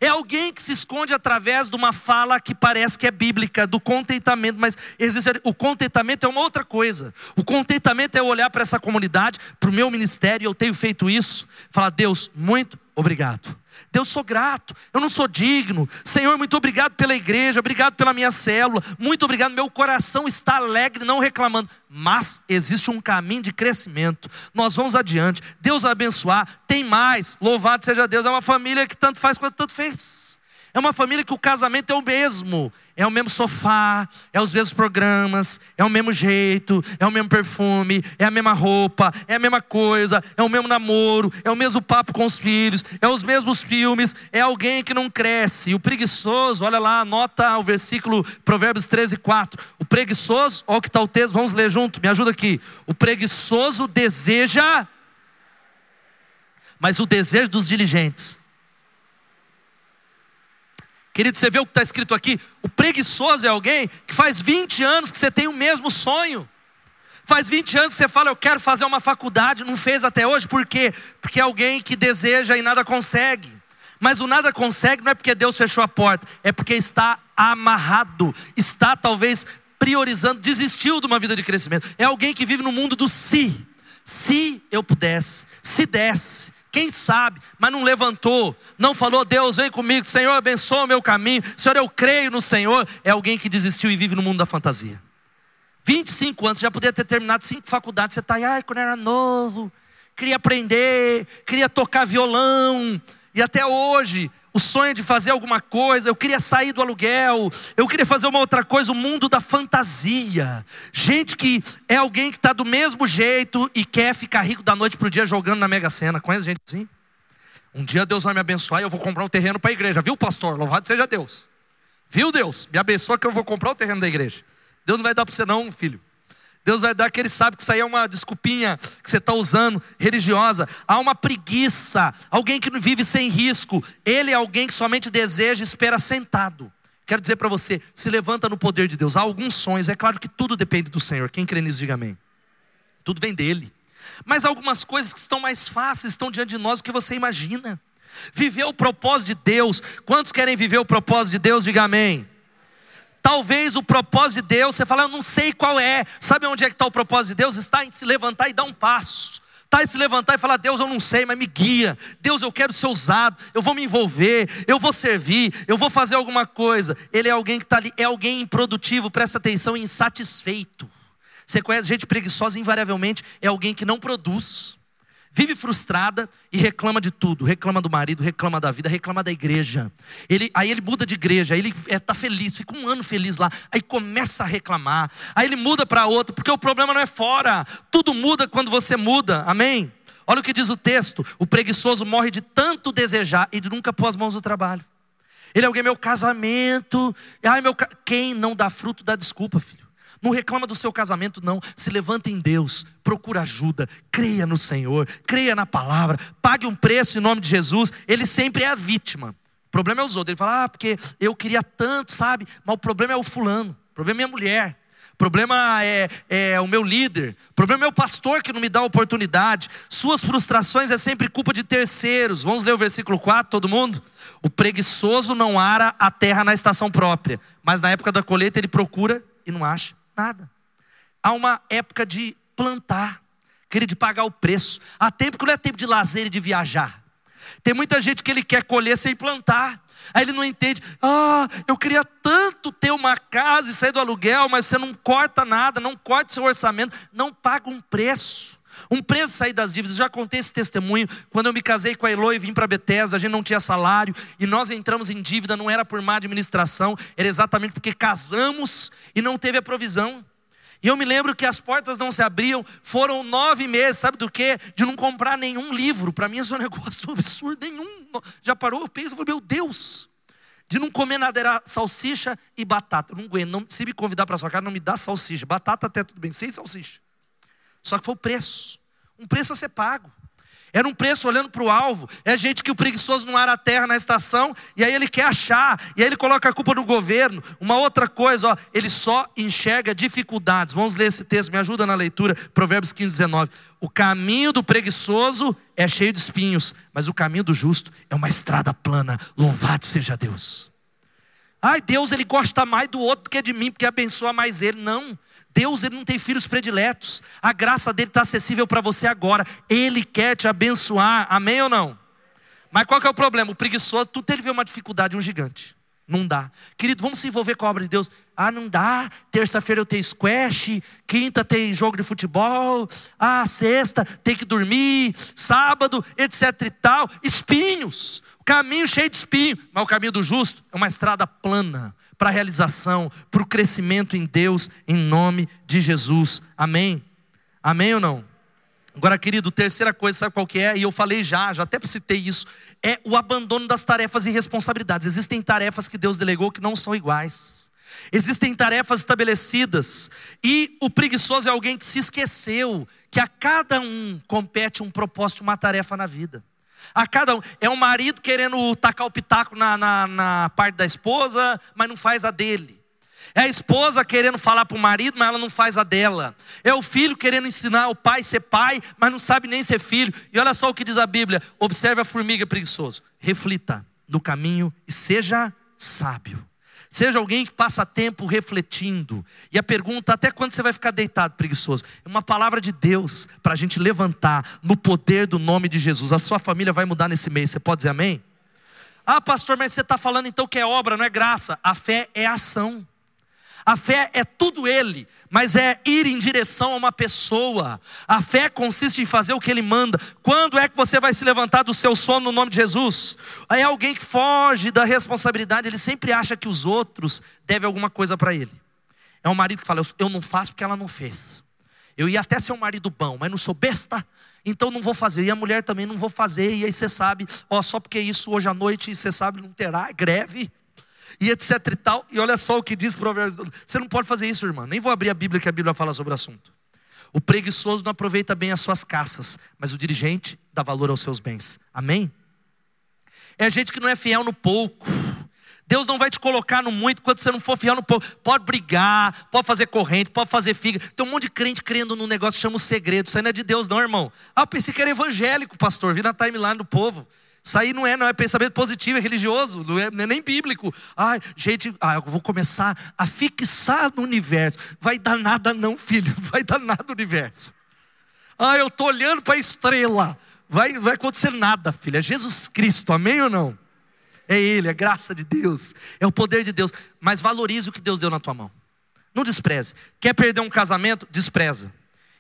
[0.01, 3.81] É alguém que se esconde através de uma fala que parece que é bíblica, do
[3.81, 7.15] contentamento, mas existe, o contentamento é uma outra coisa.
[7.37, 11.47] O contentamento é olhar para essa comunidade, para o meu ministério, eu tenho feito isso,
[11.71, 13.57] falar, Deus, muito obrigado.
[13.93, 15.89] Deus, sou grato, eu não sou digno.
[16.05, 19.53] Senhor, muito obrigado pela igreja, obrigado pela minha célula, muito obrigado.
[19.53, 21.69] Meu coração está alegre, não reclamando.
[21.89, 24.31] Mas existe um caminho de crescimento.
[24.53, 25.43] Nós vamos adiante.
[25.61, 26.61] Deus vai abençoar.
[26.67, 27.37] Tem mais.
[27.41, 28.27] Louvado seja Deus.
[28.27, 30.26] É uma família que tanto faz quanto tanto fez.
[30.77, 32.71] É uma família que o casamento é o mesmo.
[32.95, 37.31] É o mesmo sofá, é os mesmos programas, é o mesmo jeito, é o mesmo
[37.31, 41.57] perfume, é a mesma roupa, é a mesma coisa, é o mesmo namoro, é o
[41.57, 45.73] mesmo papo com os filhos, é os mesmos filmes, é alguém que não cresce.
[45.73, 49.65] O preguiçoso, olha lá, anota o versículo Provérbios 13, 4.
[49.79, 52.61] O preguiçoso, olha o que está o texto, vamos ler junto, me ajuda aqui.
[52.87, 54.87] O preguiçoso deseja,
[56.79, 58.39] mas o desejo dos diligentes
[61.17, 62.39] Querido, você vê o que está escrito aqui?
[62.61, 66.47] O preguiçoso é alguém que faz 20 anos que você tem o mesmo sonho.
[67.25, 70.47] Faz 20 anos que você fala, eu quero fazer uma faculdade, não fez até hoje,
[70.47, 70.93] por quê?
[71.23, 73.51] Porque é alguém que deseja e nada consegue.
[73.99, 78.35] Mas o nada consegue não é porque Deus fechou a porta, é porque está amarrado,
[78.55, 79.47] está talvez
[79.79, 81.89] priorizando, desistiu de uma vida de crescimento.
[81.97, 83.67] É alguém que vive no mundo do se.
[84.05, 90.05] Se eu pudesse, se desse, quem sabe, mas não levantou, não falou, Deus vem comigo,
[90.05, 93.97] Senhor abençoa o meu caminho, Senhor eu creio no Senhor, é alguém que desistiu e
[93.97, 95.01] vive no mundo da fantasia.
[95.87, 99.73] 25 anos, já podia ter terminado cinco faculdades, você está aí, ai, quando era novo,
[100.15, 103.01] queria aprender, queria tocar violão,
[103.35, 107.87] e até hoje, o sonho de fazer alguma coisa, eu queria sair do aluguel, eu
[107.87, 110.65] queria fazer uma outra coisa, o mundo da fantasia.
[110.95, 114.97] Gente que é alguém que está do mesmo jeito e quer ficar rico da noite
[114.97, 116.23] para o dia jogando na Mega Sena.
[116.23, 116.89] Conhece gente assim?
[117.75, 120.01] Um dia Deus vai me abençoar e eu vou comprar um terreno para a igreja,
[120.01, 120.57] viu, pastor?
[120.57, 121.45] Louvado seja Deus.
[122.09, 122.67] Viu, Deus?
[122.73, 124.43] Me abençoa que eu vou comprar o terreno da igreja.
[124.87, 126.01] Deus não vai dar para você, não, filho.
[126.67, 129.33] Deus vai dar que ele sabe que isso aí é uma desculpinha que você está
[129.33, 130.69] usando, religiosa.
[130.85, 133.85] Há uma preguiça, alguém que não vive sem risco.
[134.05, 136.71] Ele é alguém que somente deseja e espera sentado.
[137.07, 139.17] Quero dizer para você, se levanta no poder de Deus.
[139.17, 141.31] Há alguns sonhos, é claro que tudo depende do Senhor.
[141.31, 142.19] Quem crê nisso, diga amém.
[143.05, 143.73] Tudo vem dele.
[144.25, 147.81] Mas algumas coisas que estão mais fáceis, estão diante de nós do que você imagina.
[148.35, 149.81] Viver o propósito de Deus.
[150.05, 151.63] Quantos querem viver o propósito de Deus?
[151.63, 152.27] Diga amém.
[153.27, 156.05] Talvez o propósito de Deus, você fala, eu não sei qual é.
[156.21, 157.57] Sabe onde é que está o propósito de Deus?
[157.57, 159.43] Está em se levantar e dar um passo.
[159.69, 161.99] Tá e se levantar e falar: Deus, eu não sei, mas me guia.
[162.21, 163.37] Deus, eu quero ser usado.
[163.53, 164.49] Eu vou me envolver.
[164.69, 165.53] Eu vou servir.
[165.67, 166.97] Eu vou fazer alguma coisa.
[167.13, 167.93] Ele é alguém que está ali.
[167.97, 170.89] É alguém improdutivo, presta atenção, insatisfeito.
[171.45, 174.76] Você conhece gente preguiçosa, invariavelmente, é alguém que não produz
[175.37, 179.93] vive frustrada e reclama de tudo, reclama do marido, reclama da vida, reclama da igreja.
[180.31, 183.05] Ele, aí ele muda de igreja, aí ele está é, tá feliz, fica um ano
[183.05, 187.01] feliz lá, aí começa a reclamar, aí ele muda para outro, porque o problema não
[187.03, 189.93] é fora, tudo muda quando você muda, amém?
[190.27, 193.93] Olha o que diz o texto: o preguiçoso morre de tanto desejar e de nunca
[193.93, 194.85] pôr as mãos no trabalho.
[195.55, 199.86] Ele é alguém, meu casamento, ai meu, quem não dá fruto dá desculpa, filho.
[200.23, 201.61] Não reclama do seu casamento, não.
[201.77, 207.19] Se levanta em Deus, procura ajuda, creia no Senhor, creia na palavra, pague um preço
[207.19, 207.93] em nome de Jesus.
[208.09, 209.35] Ele sempre é a vítima.
[209.67, 210.33] O problema é os outros.
[210.33, 212.47] Ele fala, ah, porque eu queria tanto, sabe?
[212.65, 214.79] Mas o problema é o fulano, o problema é a mulher.
[215.19, 219.71] Problema é, é, o meu líder, problema é o pastor que não me dá oportunidade.
[219.89, 222.43] Suas frustrações é sempre culpa de terceiros.
[222.43, 224.03] Vamos ler o versículo 4, todo mundo?
[224.43, 228.69] O preguiçoso não ara a terra na estação própria, mas na época da colheita ele
[228.69, 229.95] procura e não acha.
[230.17, 230.51] Nada.
[231.23, 233.23] Há uma época de plantar,
[233.69, 234.81] querer de pagar o preço.
[234.99, 237.03] Há tempo que não é tempo de lazer e de viajar.
[237.63, 239.85] Tem muita gente que ele quer colher sem plantar.
[240.15, 240.83] Aí ele não entende.
[241.03, 245.45] Ah, eu queria tanto ter uma casa e sair do aluguel, mas você não corta
[245.45, 248.56] nada, não corta seu orçamento, não paga um preço.
[248.91, 251.09] Um preço sair das dívidas, já contei esse testemunho.
[251.31, 253.61] Quando eu me casei com a Elo e vim para Bethesda, a gente não tinha
[253.61, 258.91] salário e nós entramos em dívida, não era por má administração, era exatamente porque casamos
[259.15, 260.25] e não teve a provisão.
[260.83, 264.31] E eu me lembro que as portas não se abriam, foram nove meses, sabe do
[264.31, 264.59] que?
[264.75, 266.13] De não comprar nenhum livro.
[266.13, 268.11] Para mim, isso é um negócio absurdo, nenhum.
[268.43, 268.83] Já parou?
[268.83, 270.09] Eu penso, eu meu Deus.
[270.69, 273.13] De não comer nada, era salsicha e batata.
[273.13, 275.47] Eu não aguento, não, se me convidar para sua casa, não me dá salsicha.
[275.47, 277.01] Batata até tudo bem, sem salsicha.
[277.87, 278.79] Só que foi o preço.
[279.19, 280.11] Um preço a ser pago.
[280.73, 282.09] Era um preço olhando para o alvo.
[282.25, 285.25] É gente que o preguiçoso não ara a terra na estação, e aí ele quer
[285.25, 287.43] achar, e aí ele coloca a culpa no governo.
[287.59, 290.75] Uma outra coisa, ó, ele só enxerga dificuldades.
[290.75, 293.51] Vamos ler esse texto, me ajuda na leitura, Provérbios 15, 19.
[293.81, 298.29] O caminho do preguiçoso é cheio de espinhos, mas o caminho do justo é uma
[298.29, 299.19] estrada plana.
[299.35, 300.76] Louvado seja Deus.
[301.69, 304.81] Ai, Deus, ele gosta mais do outro do que de mim, porque abençoa mais ele.
[304.81, 305.19] Não.
[305.53, 307.21] Deus ele não tem filhos prediletos.
[307.43, 309.45] A graça dele está acessível para você agora.
[309.69, 311.27] Ele quer te abençoar.
[311.29, 311.99] Amém ou não?
[312.71, 313.51] Mas qual que é o problema?
[313.51, 315.76] O preguiçoso, tudo ele vê uma dificuldade, um gigante.
[316.09, 316.53] Não dá.
[316.77, 318.09] Querido, vamos se envolver com a obra de Deus.
[318.37, 319.11] Ah, não dá.
[319.33, 322.89] Terça-feira eu tenho squash, quinta tem jogo de futebol,
[323.19, 327.11] ah, sexta tem que dormir, sábado, etc e tal.
[327.25, 328.23] Espinhos.
[328.45, 329.59] Caminho cheio de espinho.
[329.73, 334.17] Mas o caminho do justo é uma estrada plana para a realização, para o crescimento
[334.17, 336.41] em Deus, em nome de Jesus.
[336.57, 337.03] Amém?
[337.61, 338.36] Amém ou não?
[338.97, 340.77] Agora, querido, terceira coisa, sabe qual que é?
[340.77, 342.47] E eu falei já, já até citei isso,
[342.83, 345.07] é o abandono das tarefas e responsabilidades.
[345.07, 347.71] Existem tarefas que Deus delegou que não são iguais.
[348.11, 350.11] Existem tarefas estabelecidas.
[350.43, 355.43] E o preguiçoso é alguém que se esqueceu que a cada um compete um propósito,
[355.43, 356.43] uma tarefa na vida
[356.95, 357.41] a cada um.
[357.61, 361.97] É um marido querendo tacar o pitaco na, na, na parte da esposa, mas não
[361.97, 362.81] faz a dele.
[363.37, 366.35] É a esposa querendo falar para o marido, mas ela não faz a dela.
[366.65, 369.79] É o filho querendo ensinar o pai a ser pai, mas não sabe nem ser
[369.79, 370.13] filho.
[370.33, 373.03] E olha só o que diz a Bíblia: observe a formiga preguiçoso.
[373.19, 376.43] Reflita no caminho e seja sábio.
[376.91, 379.23] Seja alguém que passa tempo refletindo.
[379.53, 381.85] E a pergunta: até quando você vai ficar deitado, preguiçoso?
[382.07, 386.11] É uma palavra de Deus para a gente levantar no poder do nome de Jesus.
[386.11, 387.51] A sua família vai mudar nesse mês.
[387.51, 388.25] Você pode dizer amém?
[389.05, 391.59] Ah, pastor, mas você está falando então que é obra, não é graça.
[391.63, 392.87] A fé é ação.
[393.67, 397.81] A fé é tudo ele, mas é ir em direção a uma pessoa.
[398.07, 399.99] A fé consiste em fazer o que ele manda.
[400.23, 403.19] Quando é que você vai se levantar do seu sono no nome de Jesus?
[403.51, 408.17] É alguém que foge da responsabilidade, ele sempre acha que os outros devem alguma coisa
[408.17, 408.53] para ele.
[409.25, 411.43] É um marido que fala: Eu não faço porque ela não fez.
[411.97, 414.07] Eu ia até ser um marido bom, mas não sou besta,
[414.45, 415.25] então não vou fazer.
[415.25, 416.55] E a mulher também não vou fazer.
[416.55, 419.91] E aí você sabe, ó, só porque isso hoje à noite você sabe não terá
[419.91, 420.53] greve
[421.21, 422.07] e etc e tal.
[422.11, 423.51] E olha só o que diz Provérbios.
[423.67, 424.67] Você não pode fazer isso, irmão.
[424.67, 426.53] Nem vou abrir a Bíblia que a Bíblia fala sobre o assunto.
[427.13, 431.21] O preguiçoso não aproveita bem as suas caças, mas o dirigente dá valor aos seus
[431.21, 431.59] bens.
[431.73, 432.11] Amém?
[433.39, 434.87] É gente que não é fiel no pouco.
[435.69, 438.07] Deus não vai te colocar no muito quando você não for fiel no pouco.
[438.23, 440.79] Pode brigar, pode fazer corrente, pode fazer figa.
[440.79, 443.07] Tem um monte de crente crendo num negócio que chama o segredo.
[443.07, 444.13] Isso aí não é de Deus, não, irmão.
[444.35, 445.93] Ah, pensei que era evangélico, pastor.
[445.93, 447.07] Vi na timeline do povo.
[447.55, 450.75] Aí não é, não é pensamento positivo, é religioso, não é, não é nem bíblico.
[450.97, 454.59] Ai, gente, ah, eu vou começar a fixar no universo.
[454.81, 457.55] Vai dar nada, não, filho, vai dar nada no universo.
[458.39, 460.19] Ah, eu estou olhando para a estrela.
[460.49, 461.97] Vai, vai acontecer nada, filho.
[461.97, 463.59] É Jesus Cristo, amém ou não?
[464.29, 466.73] É Ele, é graça de Deus, é o poder de Deus.
[467.01, 468.51] Mas valorize o que Deus deu na tua mão.
[469.15, 469.75] Não despreze.
[470.01, 471.07] Quer perder um casamento?
[471.11, 471.73] Despreza.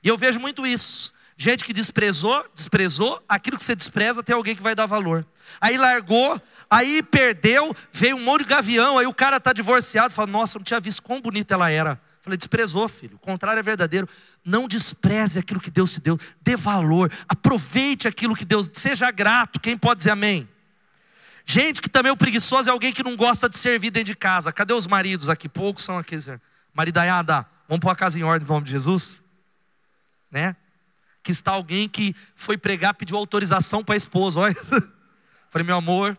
[0.02, 1.12] E eu vejo muito isso.
[1.36, 5.26] Gente que desprezou, desprezou, aquilo que você despreza tem alguém que vai dar valor.
[5.60, 10.26] Aí largou, aí perdeu, veio um monte de gavião, aí o cara está divorciado, fala,
[10.26, 12.00] nossa, eu não tinha visto quão bonita ela era.
[12.22, 13.14] Falei, desprezou, filho.
[13.14, 14.08] O contrário é verdadeiro.
[14.44, 16.18] Não despreze aquilo que Deus te deu.
[16.42, 17.12] Dê valor.
[17.28, 18.68] Aproveite aquilo que Deus.
[18.72, 19.60] Seja grato.
[19.60, 20.48] Quem pode dizer amém?
[21.44, 24.52] Gente que também é preguiçoso é alguém que não gosta de servir dentro de casa.
[24.52, 25.48] Cadê os maridos aqui?
[25.48, 26.18] Poucos são aqui.
[26.74, 29.22] Maridaiada, vamos pôr a casa em ordem em nome de Jesus?
[30.28, 30.56] Né?
[31.26, 34.38] Que está alguém que foi pregar, pediu autorização para a esposa.
[34.38, 34.54] Olha.
[35.50, 36.16] Falei, meu amor,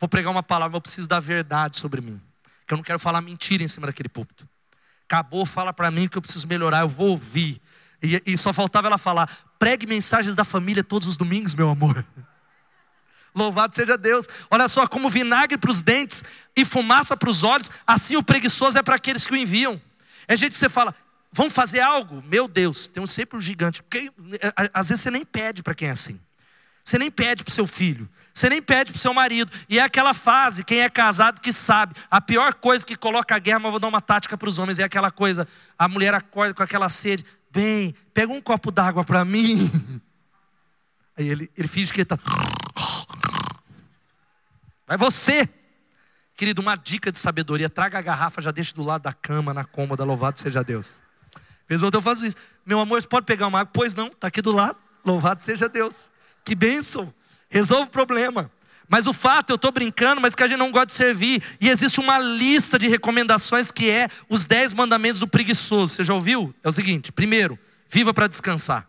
[0.00, 2.20] vou pregar uma palavra, eu preciso da verdade sobre mim.
[2.66, 4.48] Que eu não quero falar mentira em cima daquele púlpito.
[5.04, 7.62] Acabou, fala para mim que eu preciso melhorar, eu vou ouvir.
[8.02, 12.04] E, e só faltava ela falar: pregue mensagens da família todos os domingos, meu amor.
[13.32, 14.26] Louvado seja Deus.
[14.50, 16.24] Olha só, como vinagre para os dentes
[16.56, 19.80] e fumaça para os olhos, assim o preguiçoso é para aqueles que o enviam.
[20.26, 20.92] É gente que você fala,
[21.32, 22.22] vamos fazer algo?
[22.26, 23.82] Meu Deus, tem um sempre um gigante.
[23.82, 24.10] Porque,
[24.40, 26.20] é, às vezes você nem pede para quem é assim.
[26.84, 28.08] Você nem pede para o seu filho.
[28.32, 29.52] Você nem pede para o seu marido.
[29.68, 31.94] E é aquela fase, quem é casado que sabe.
[32.10, 34.78] A pior coisa que coloca a guerra, mas vou dar uma tática para os homens,
[34.78, 35.46] é aquela coisa,
[35.78, 37.26] a mulher acorda com aquela sede.
[37.50, 39.70] Bem, pega um copo d'água para mim.
[41.14, 42.18] Aí ele, ele finge que ele está.
[44.86, 45.46] Vai você.
[46.34, 49.64] Querido, uma dica de sabedoria: traga a garrafa, já deixa do lado da cama, na
[49.64, 51.02] cômoda, louvado seja Deus.
[51.68, 52.36] Vez ou outra eu faço isso.
[52.64, 53.70] Meu amor, você pode pegar uma água?
[53.72, 54.76] Pois não, está aqui do lado.
[55.04, 56.10] Louvado seja Deus.
[56.44, 57.12] Que bênção.
[57.48, 58.50] Resolve o problema.
[58.88, 61.42] Mas o fato, eu estou brincando, mas que a gente não gosta de servir.
[61.60, 65.94] E existe uma lista de recomendações que é os dez mandamentos do preguiçoso.
[65.94, 66.54] Você já ouviu?
[66.64, 68.88] É o seguinte: primeiro, viva para descansar.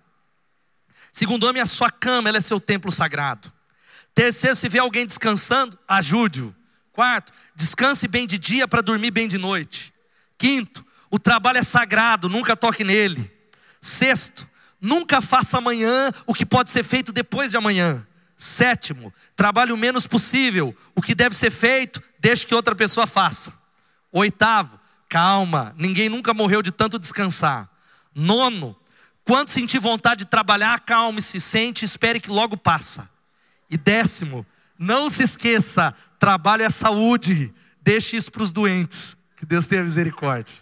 [1.12, 3.52] Segundo, ame a sua cama, ela é seu templo sagrado.
[4.16, 6.56] Terceiro, se vê alguém descansando, ajude-o.
[6.94, 9.94] Quarto, descanse bem de dia para dormir bem de noite.
[10.38, 13.32] Quinto, o trabalho é sagrado, nunca toque nele.
[13.82, 14.48] Sexto,
[14.80, 18.06] nunca faça amanhã o que pode ser feito depois de amanhã.
[18.38, 20.76] Sétimo, trabalhe o menos possível.
[20.96, 23.54] O que deve ser feito, deixe que outra pessoa faça.
[24.12, 27.70] Oitavo, calma, ninguém nunca morreu de tanto descansar.
[28.14, 28.76] Nono,
[29.26, 33.10] quando sentir vontade de trabalhar, calme-se, sente, espere que logo passa.
[33.70, 34.46] E décimo,
[34.78, 40.56] não se esqueça, trabalho é saúde, deixe isso para os doentes, que Deus tenha misericórdia.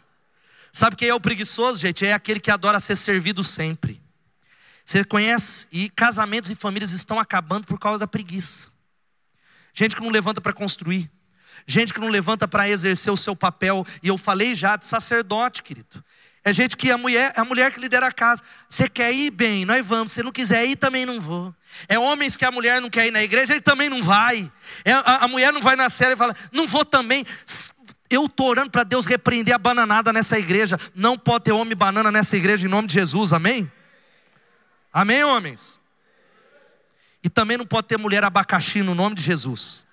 [0.77, 2.05] Sabe quem é o preguiçoso, gente?
[2.05, 3.99] É aquele que adora ser servido sempre.
[4.85, 5.65] Você conhece?
[5.71, 8.69] E casamentos e famílias estão acabando por causa da preguiça.
[9.73, 11.09] Gente que não levanta para construir.
[11.65, 13.87] Gente que não levanta para exercer o seu papel.
[14.03, 16.05] E eu falei já de sacerdote, querido.
[16.43, 18.43] É gente que a mulher, é a mulher que lidera a casa.
[18.69, 20.11] Você quer ir bem, nós vamos.
[20.11, 21.55] Se não quiser ir, também não vou.
[21.87, 24.51] É homens que a mulher não quer ir na igreja, ele também não vai.
[24.85, 27.25] É, a, a mulher não vai na série e fala, não vou também.
[28.09, 30.79] Eu estou orando para Deus repreender a bananada nessa igreja.
[30.95, 33.71] Não pode ter homem banana nessa igreja em nome de Jesus, amém?
[34.93, 35.81] Amém, homens?
[37.23, 39.85] E também não pode ter mulher abacaxi no nome de Jesus.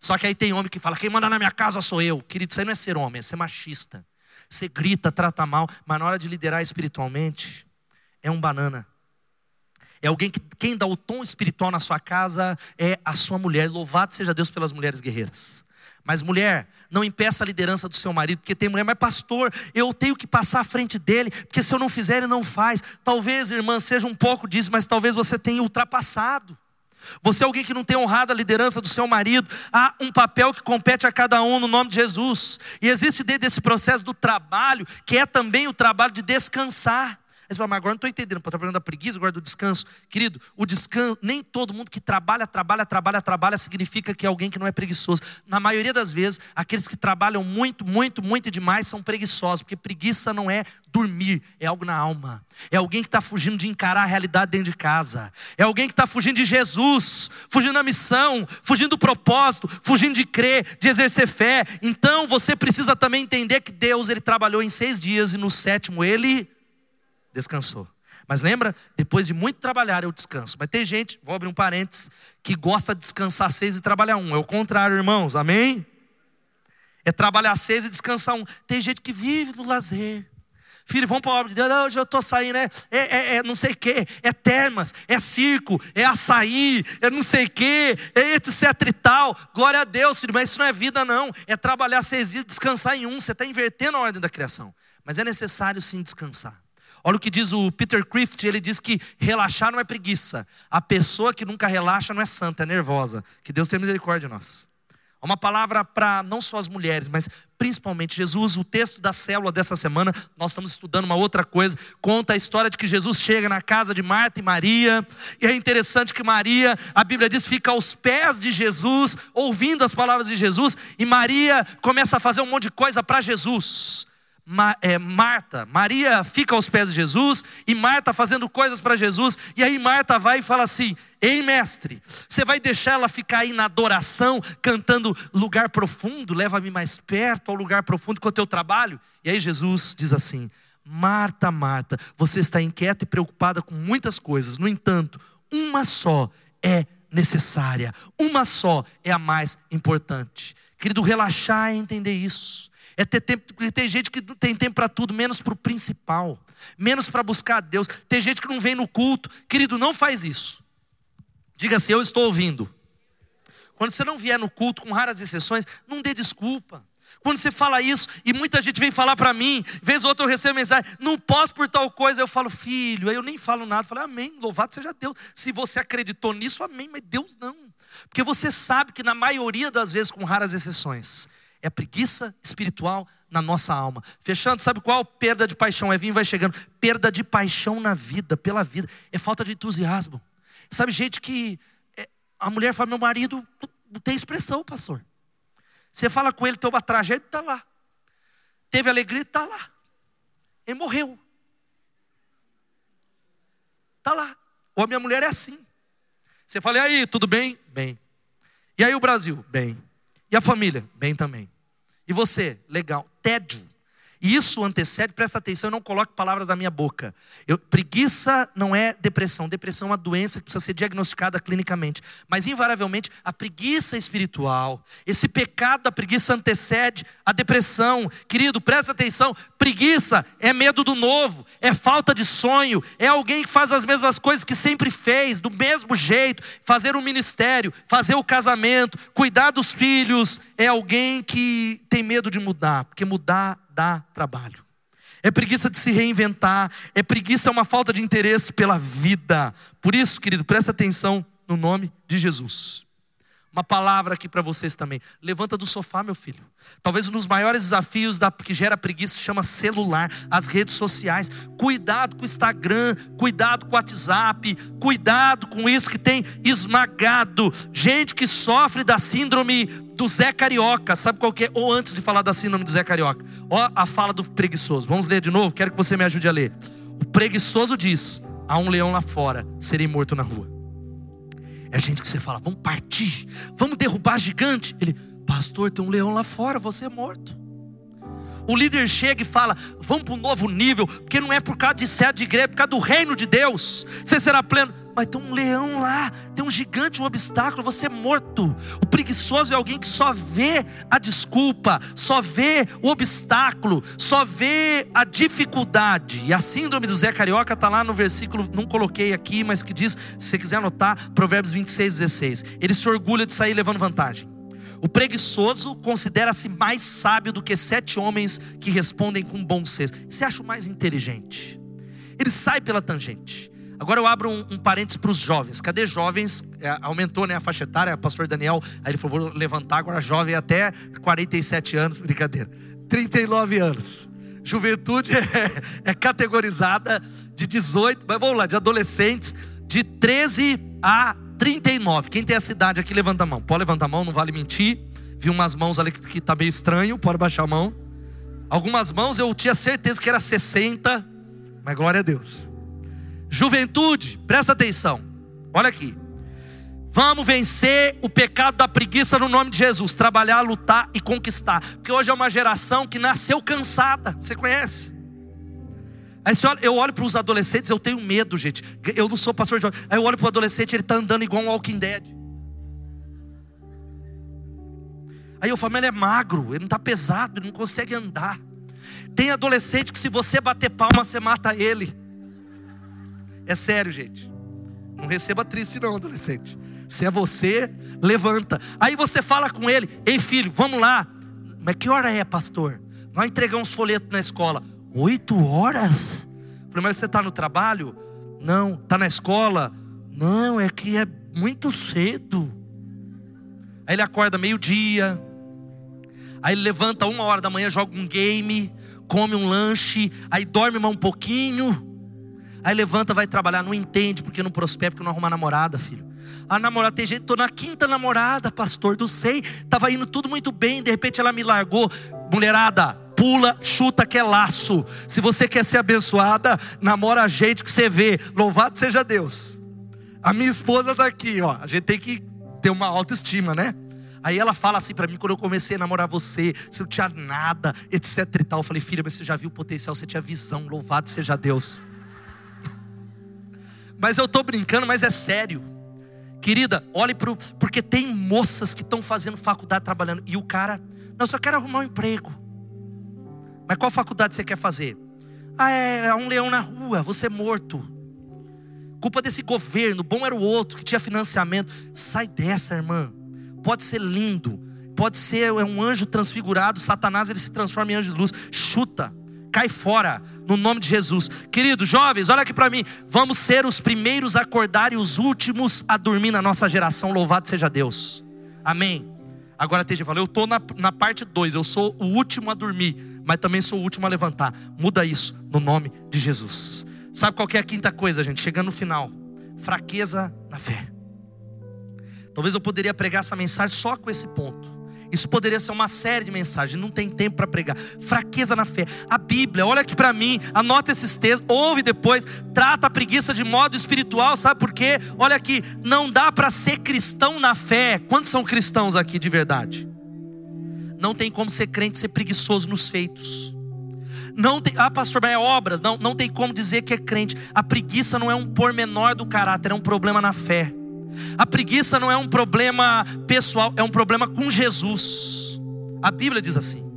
[0.00, 2.20] Só que aí tem homem que fala: quem manda na minha casa sou eu.
[2.20, 4.04] Querido, isso aí não é ser homem, é ser machista.
[4.48, 7.66] Você grita, trata mal, mas na hora de liderar espiritualmente,
[8.22, 8.86] é um banana.
[10.02, 13.68] É alguém que quem dá o tom espiritual na sua casa é a sua mulher.
[13.68, 15.64] Louvado seja Deus pelas mulheres guerreiras.
[16.04, 19.94] Mas mulher, não impeça a liderança do seu marido, porque tem mulher, mas pastor, eu
[19.94, 22.82] tenho que passar à frente dele, porque se eu não fizer, ele não faz.
[23.04, 26.56] Talvez, irmã, seja um pouco disso, mas talvez você tenha ultrapassado.
[27.22, 29.48] Você é alguém que não tem honrado a liderança do seu marido.
[29.72, 32.60] Há um papel que compete a cada um no nome de Jesus.
[32.80, 37.18] E existe dentro desse processo do trabalho, que é também o trabalho de descansar.
[37.50, 39.84] Aí você fala, mas agora não estou entendendo, está falando da preguiça, agora do descanso.
[40.08, 44.48] Querido, o descanso, nem todo mundo que trabalha, trabalha, trabalha, trabalha, significa que é alguém
[44.48, 45.20] que não é preguiçoso.
[45.48, 50.32] Na maioria das vezes, aqueles que trabalham muito, muito, muito demais são preguiçosos, porque preguiça
[50.32, 52.40] não é dormir, é algo na alma.
[52.70, 55.32] É alguém que está fugindo de encarar a realidade dentro de casa.
[55.58, 60.24] É alguém que está fugindo de Jesus, fugindo da missão, fugindo do propósito, fugindo de
[60.24, 61.66] crer, de exercer fé.
[61.82, 66.04] Então você precisa também entender que Deus ele trabalhou em seis dias e no sétimo
[66.04, 66.48] ele
[67.32, 67.88] descansou.
[68.26, 70.56] Mas lembra, depois de muito trabalhar, eu descanso.
[70.58, 72.10] Mas tem gente, vou abrir um parênteses,
[72.42, 74.34] que gosta de descansar seis e trabalhar um.
[74.34, 75.86] É o contrário, irmãos, amém?
[77.04, 78.44] É trabalhar seis e descansar um.
[78.66, 80.26] Tem gente que vive no lazer.
[80.86, 81.70] Filho, vamos para a obra de Deus.
[81.70, 85.20] Hoje eu estou saindo, é, é, é, é, não sei o quê, é termas, é
[85.20, 89.36] circo, é açaí, é não sei o quê, é etc e tal.
[89.54, 91.30] Glória a Deus, filho, mas isso não é vida, não.
[91.46, 93.20] É trabalhar seis dias e descansar em um.
[93.20, 94.74] Você está invertendo a ordem da criação.
[95.04, 96.59] Mas é necessário sim descansar.
[97.02, 100.46] Olha o que diz o Peter Crift, ele diz que relaxar não é preguiça.
[100.70, 103.24] A pessoa que nunca relaxa não é santa, é nervosa.
[103.42, 104.68] Que Deus tenha misericórdia de nós.
[105.22, 109.76] Uma palavra para não só as mulheres, mas principalmente Jesus, o texto da célula dessa
[109.76, 113.60] semana, nós estamos estudando uma outra coisa, conta a história de que Jesus chega na
[113.60, 115.06] casa de Marta e Maria,
[115.38, 119.94] e é interessante que Maria, a Bíblia diz, fica aos pés de Jesus, ouvindo as
[119.94, 124.06] palavras de Jesus, e Maria começa a fazer um monte de coisa para Jesus.
[124.80, 129.62] É, Marta, Maria fica aos pés de Jesus e Marta fazendo coisas para Jesus, e
[129.62, 133.66] aí Marta vai e fala assim: Ei, mestre, você vai deixar ela ficar aí na
[133.66, 139.00] adoração, cantando lugar profundo, leva-me mais perto ao lugar profundo com o teu trabalho?
[139.22, 140.50] E aí Jesus diz assim:
[140.84, 145.20] Marta, Marta, você está inquieta e preocupada com muitas coisas, no entanto,
[145.52, 146.28] uma só
[146.60, 150.56] é necessária, uma só é a mais importante.
[150.76, 152.69] Querido, relaxar é entender isso
[153.00, 156.38] é ter tempo, tem gente que tem tempo para tudo, menos para o principal,
[156.76, 157.88] menos para buscar a Deus.
[158.06, 160.62] Tem gente que não vem no culto, querido, não faz isso.
[161.56, 162.72] Diga assim: Eu estou ouvindo.
[163.74, 166.86] Quando você não vier no culto, com raras exceções, não dê desculpa.
[167.20, 170.28] Quando você fala isso, e muita gente vem falar para mim, vez ou outra eu
[170.28, 173.82] recebo mensagem, não posso por tal coisa, eu falo, filho, aí eu nem falo nada,
[173.82, 175.14] eu falo, amém, louvado seja Deus.
[175.34, 177.56] Se você acreditou nisso, amém, mas Deus não.
[178.08, 181.28] Porque você sabe que na maioria das vezes, com raras exceções,
[181.62, 184.02] é preguiça espiritual na nossa alma.
[184.20, 185.04] Fechando, sabe qual?
[185.04, 185.92] Perda de paixão.
[185.92, 186.58] É vinho vai chegando.
[186.80, 188.88] Perda de paixão na vida, pela vida.
[189.12, 190.20] É falta de entusiasmo.
[190.70, 191.58] Sabe, gente que.
[191.96, 193.46] É, a mulher fala: meu marido
[193.90, 195.04] não tem expressão, pastor.
[195.92, 197.62] Você fala com ele, tem uma tragédia, está lá.
[198.70, 199.70] Teve alegria, está lá.
[200.66, 201.18] Ele morreu.
[203.98, 204.36] Está lá.
[204.76, 205.58] Ou a minha mulher é assim.
[206.46, 207.58] Você fala, e aí, tudo bem?
[207.68, 207.98] Bem.
[208.78, 209.44] E aí o Brasil?
[209.48, 209.76] Bem.
[210.30, 210.84] E a família?
[210.94, 211.50] Bem também.
[212.06, 212.58] E você?
[212.68, 213.06] Legal.
[213.22, 213.66] Tédio.
[214.20, 217.14] Isso antecede, presta atenção, eu não coloque palavras na minha boca.
[217.48, 219.48] Eu, preguiça não é depressão.
[219.48, 222.02] Depressão é uma doença que precisa ser diagnosticada clinicamente.
[222.28, 228.10] Mas, invariavelmente, a preguiça espiritual, esse pecado da preguiça antecede a depressão.
[228.28, 233.48] Querido, presta atenção: preguiça é medo do novo, é falta de sonho, é alguém que
[233.48, 236.42] faz as mesmas coisas que sempre fez, do mesmo jeito.
[236.62, 242.38] Fazer um ministério, fazer o casamento, cuidar dos filhos, é alguém que tem medo de
[242.38, 244.62] mudar, porque mudar dá trabalho.
[245.22, 249.54] É preguiça de se reinventar, é preguiça, é uma falta de interesse pela vida.
[249.80, 252.84] Por isso, querido, presta atenção no nome de Jesus.
[253.52, 255.00] Uma palavra aqui para vocês também.
[255.20, 256.44] Levanta do sofá, meu filho.
[256.84, 261.28] Talvez um dos maiores desafios da, que gera preguiça se chama celular, as redes sociais.
[261.58, 267.52] Cuidado com o Instagram, cuidado com o WhatsApp, cuidado com isso que tem esmagado.
[267.72, 271.50] Gente que sofre da síndrome do Zé Carioca, sabe qual que é?
[271.52, 274.86] Ou antes de falar da síndrome do Zé Carioca, ó a fala do preguiçoso.
[274.86, 275.50] Vamos ler de novo?
[275.50, 276.52] Quero que você me ajude a ler.
[277.02, 280.59] O preguiçoso diz: há um leão lá fora, serei morto na rua.
[281.70, 284.74] É gente que você fala, vamos partir, vamos derrubar gigante.
[284.80, 284.94] Ele,
[285.26, 287.38] pastor, tem um leão lá fora, você é morto.
[288.46, 291.76] O líder chega e fala: vamos para um novo nível, porque não é por causa
[291.76, 293.86] de sede de igreja, é por causa do reino de Deus.
[294.04, 294.74] Você será pleno.
[295.00, 298.54] Mas tem um leão lá, tem um gigante, um obstáculo, você é morto.
[298.82, 304.86] O preguiçoso é alguém que só vê a desculpa, só vê o obstáculo, só vê
[304.92, 306.22] a dificuldade.
[306.26, 309.72] E a síndrome do Zé Carioca está lá no versículo, não coloquei aqui, mas que
[309.72, 312.44] diz, se você quiser anotar, Provérbios 26, 16.
[312.60, 314.28] Ele se orgulha de sair levando vantagem.
[314.82, 319.94] O preguiçoso considera-se mais sábio do que sete homens que respondem com bom senso.
[320.10, 321.58] Você acha o mais inteligente?
[322.18, 323.50] Ele sai pela tangente.
[323.80, 325.58] Agora eu abro um, um parênteses para os jovens.
[325.58, 326.44] Cadê jovens?
[326.60, 330.34] É, aumentou né, a faixa etária, pastor Daniel, aí ele falou, vou levantar agora jovem
[330.34, 332.50] até 47 anos, brincadeira.
[332.90, 334.10] 39 anos.
[334.44, 335.62] Juventude é,
[335.92, 337.02] é categorizada
[337.34, 339.34] de 18, mas vamos lá, de adolescentes,
[339.66, 342.10] de 13 a 39.
[342.10, 343.40] Quem tem essa idade aqui, levanta a mão.
[343.40, 344.78] Pode levantar a mão, não vale mentir.
[345.18, 347.74] Vi umas mãos ali que está meio estranho, pode baixar a mão.
[348.50, 351.02] Algumas mãos eu tinha certeza que era 60,
[351.64, 352.49] mas glória a Deus.
[353.30, 355.00] Juventude, presta atenção.
[355.54, 355.96] Olha aqui.
[356.92, 359.94] Vamos vencer o pecado da preguiça no nome de Jesus.
[359.94, 361.60] Trabalhar, lutar e conquistar.
[361.76, 364.16] Porque hoje é uma geração que nasceu cansada.
[364.20, 364.92] Você conhece?
[366.24, 368.62] Aí você olha, eu olho para os adolescentes, eu tenho medo, gente.
[368.96, 371.42] Eu não sou pastor de Aí eu olho para o adolescente, ele está andando igual
[371.42, 372.04] um Walking Dead.
[375.40, 378.38] Aí eu falo, mas ele é magro, ele não está pesado, ele não consegue andar.
[379.14, 381.96] Tem adolescente que se você bater palma, você mata ele.
[383.50, 384.30] É sério, gente.
[384.96, 386.56] Não receba triste, não, adolescente.
[386.88, 387.68] Se é você,
[388.00, 388.60] levanta.
[388.78, 391.04] Aí você fala com ele: Ei, filho, vamos lá.
[391.58, 392.80] Mas que hora é, pastor?
[393.12, 394.62] Nós entregamos folheto na escola.
[394.94, 396.28] Oito horas?
[396.70, 397.96] Falei, mas você está no trabalho?
[398.40, 398.74] Não.
[398.74, 399.72] Está na escola?
[400.12, 402.54] Não, é que é muito cedo.
[403.84, 405.20] Aí ele acorda meio-dia.
[406.40, 408.72] Aí ele levanta uma hora da manhã, joga um game,
[409.08, 411.89] come um lanche, aí dorme mais um pouquinho.
[412.62, 416.04] Aí levanta, vai trabalhar, não entende porque não prospera, porque não arruma namorada, filho.
[416.48, 420.50] A namorada tem jeito, estou na quinta namorada, pastor, do sei, estava indo tudo muito
[420.50, 421.90] bem, de repente ela me largou.
[422.32, 424.84] Mulherada, pula, chuta que é laço.
[425.06, 428.18] Se você quer ser abençoada, namora a gente que você vê.
[428.34, 429.58] Louvado seja Deus.
[430.22, 431.56] A minha esposa está aqui, ó.
[431.60, 432.22] A gente tem que
[432.60, 433.74] ter uma autoestima, né?
[434.22, 437.08] Aí ela fala assim para mim quando eu comecei a namorar você, se eu tinha
[437.08, 438.60] nada, etc e tal.
[438.60, 441.80] Eu falei, filha, mas você já viu o potencial, você tinha visão, louvado seja Deus.
[444.00, 445.62] Mas eu estou brincando, mas é sério.
[446.40, 450.80] Querida, olhe para porque tem moças que estão fazendo faculdade trabalhando e o cara,
[451.18, 452.32] não, só quero arrumar um emprego.
[453.68, 454.96] Mas qual faculdade você quer fazer?
[455.58, 457.86] Ah, é, é um leão na rua, você é morto.
[459.02, 461.70] Culpa desse governo, bom era o outro que tinha financiamento.
[461.92, 463.12] Sai dessa, irmã.
[463.62, 464.58] Pode ser lindo,
[464.96, 468.32] pode ser é um anjo transfigurado, Satanás ele se transforma em anjo de luz.
[468.50, 469.14] Chuta
[469.50, 471.28] cai fora, no nome de Jesus.
[471.50, 472.84] Queridos, jovens, olha aqui para mim.
[473.08, 477.12] Vamos ser os primeiros a acordar e os últimos a dormir na nossa geração.
[477.12, 478.24] Louvado seja Deus.
[478.64, 479.08] Amém.
[479.58, 482.96] Agora esteja falando, eu estou na, na parte 2, eu sou o último a dormir,
[483.26, 484.54] mas também sou o último a levantar.
[484.78, 486.86] Muda isso no nome de Jesus.
[487.12, 488.40] Sabe qual é a quinta coisa, gente?
[488.40, 489.10] Chegando no final.
[489.58, 490.90] Fraqueza na fé.
[492.34, 494.79] Talvez eu poderia pregar essa mensagem só com esse ponto.
[495.12, 497.76] Isso poderia ser uma série de mensagens, não tem tempo para pregar.
[497.76, 498.86] Fraqueza na fé.
[499.08, 503.42] A Bíblia, olha aqui para mim, anota esses textos, ouve depois, trata a preguiça de
[503.42, 504.98] modo espiritual, sabe por quê?
[505.18, 507.98] Olha aqui, não dá para ser cristão na fé.
[507.98, 509.88] Quantos são cristãos aqui de verdade?
[510.98, 513.54] Não tem como ser crente ser preguiçoso nos feitos.
[514.36, 515.80] Não tem, ah, pastor, mas é obras.
[515.80, 517.36] Não, não tem como dizer que é crente.
[517.54, 520.72] A preguiça não é um pormenor do caráter, é um problema na fé.
[521.38, 525.60] A preguiça não é um problema pessoal, é um problema com Jesus.
[526.02, 526.89] A Bíblia diz assim.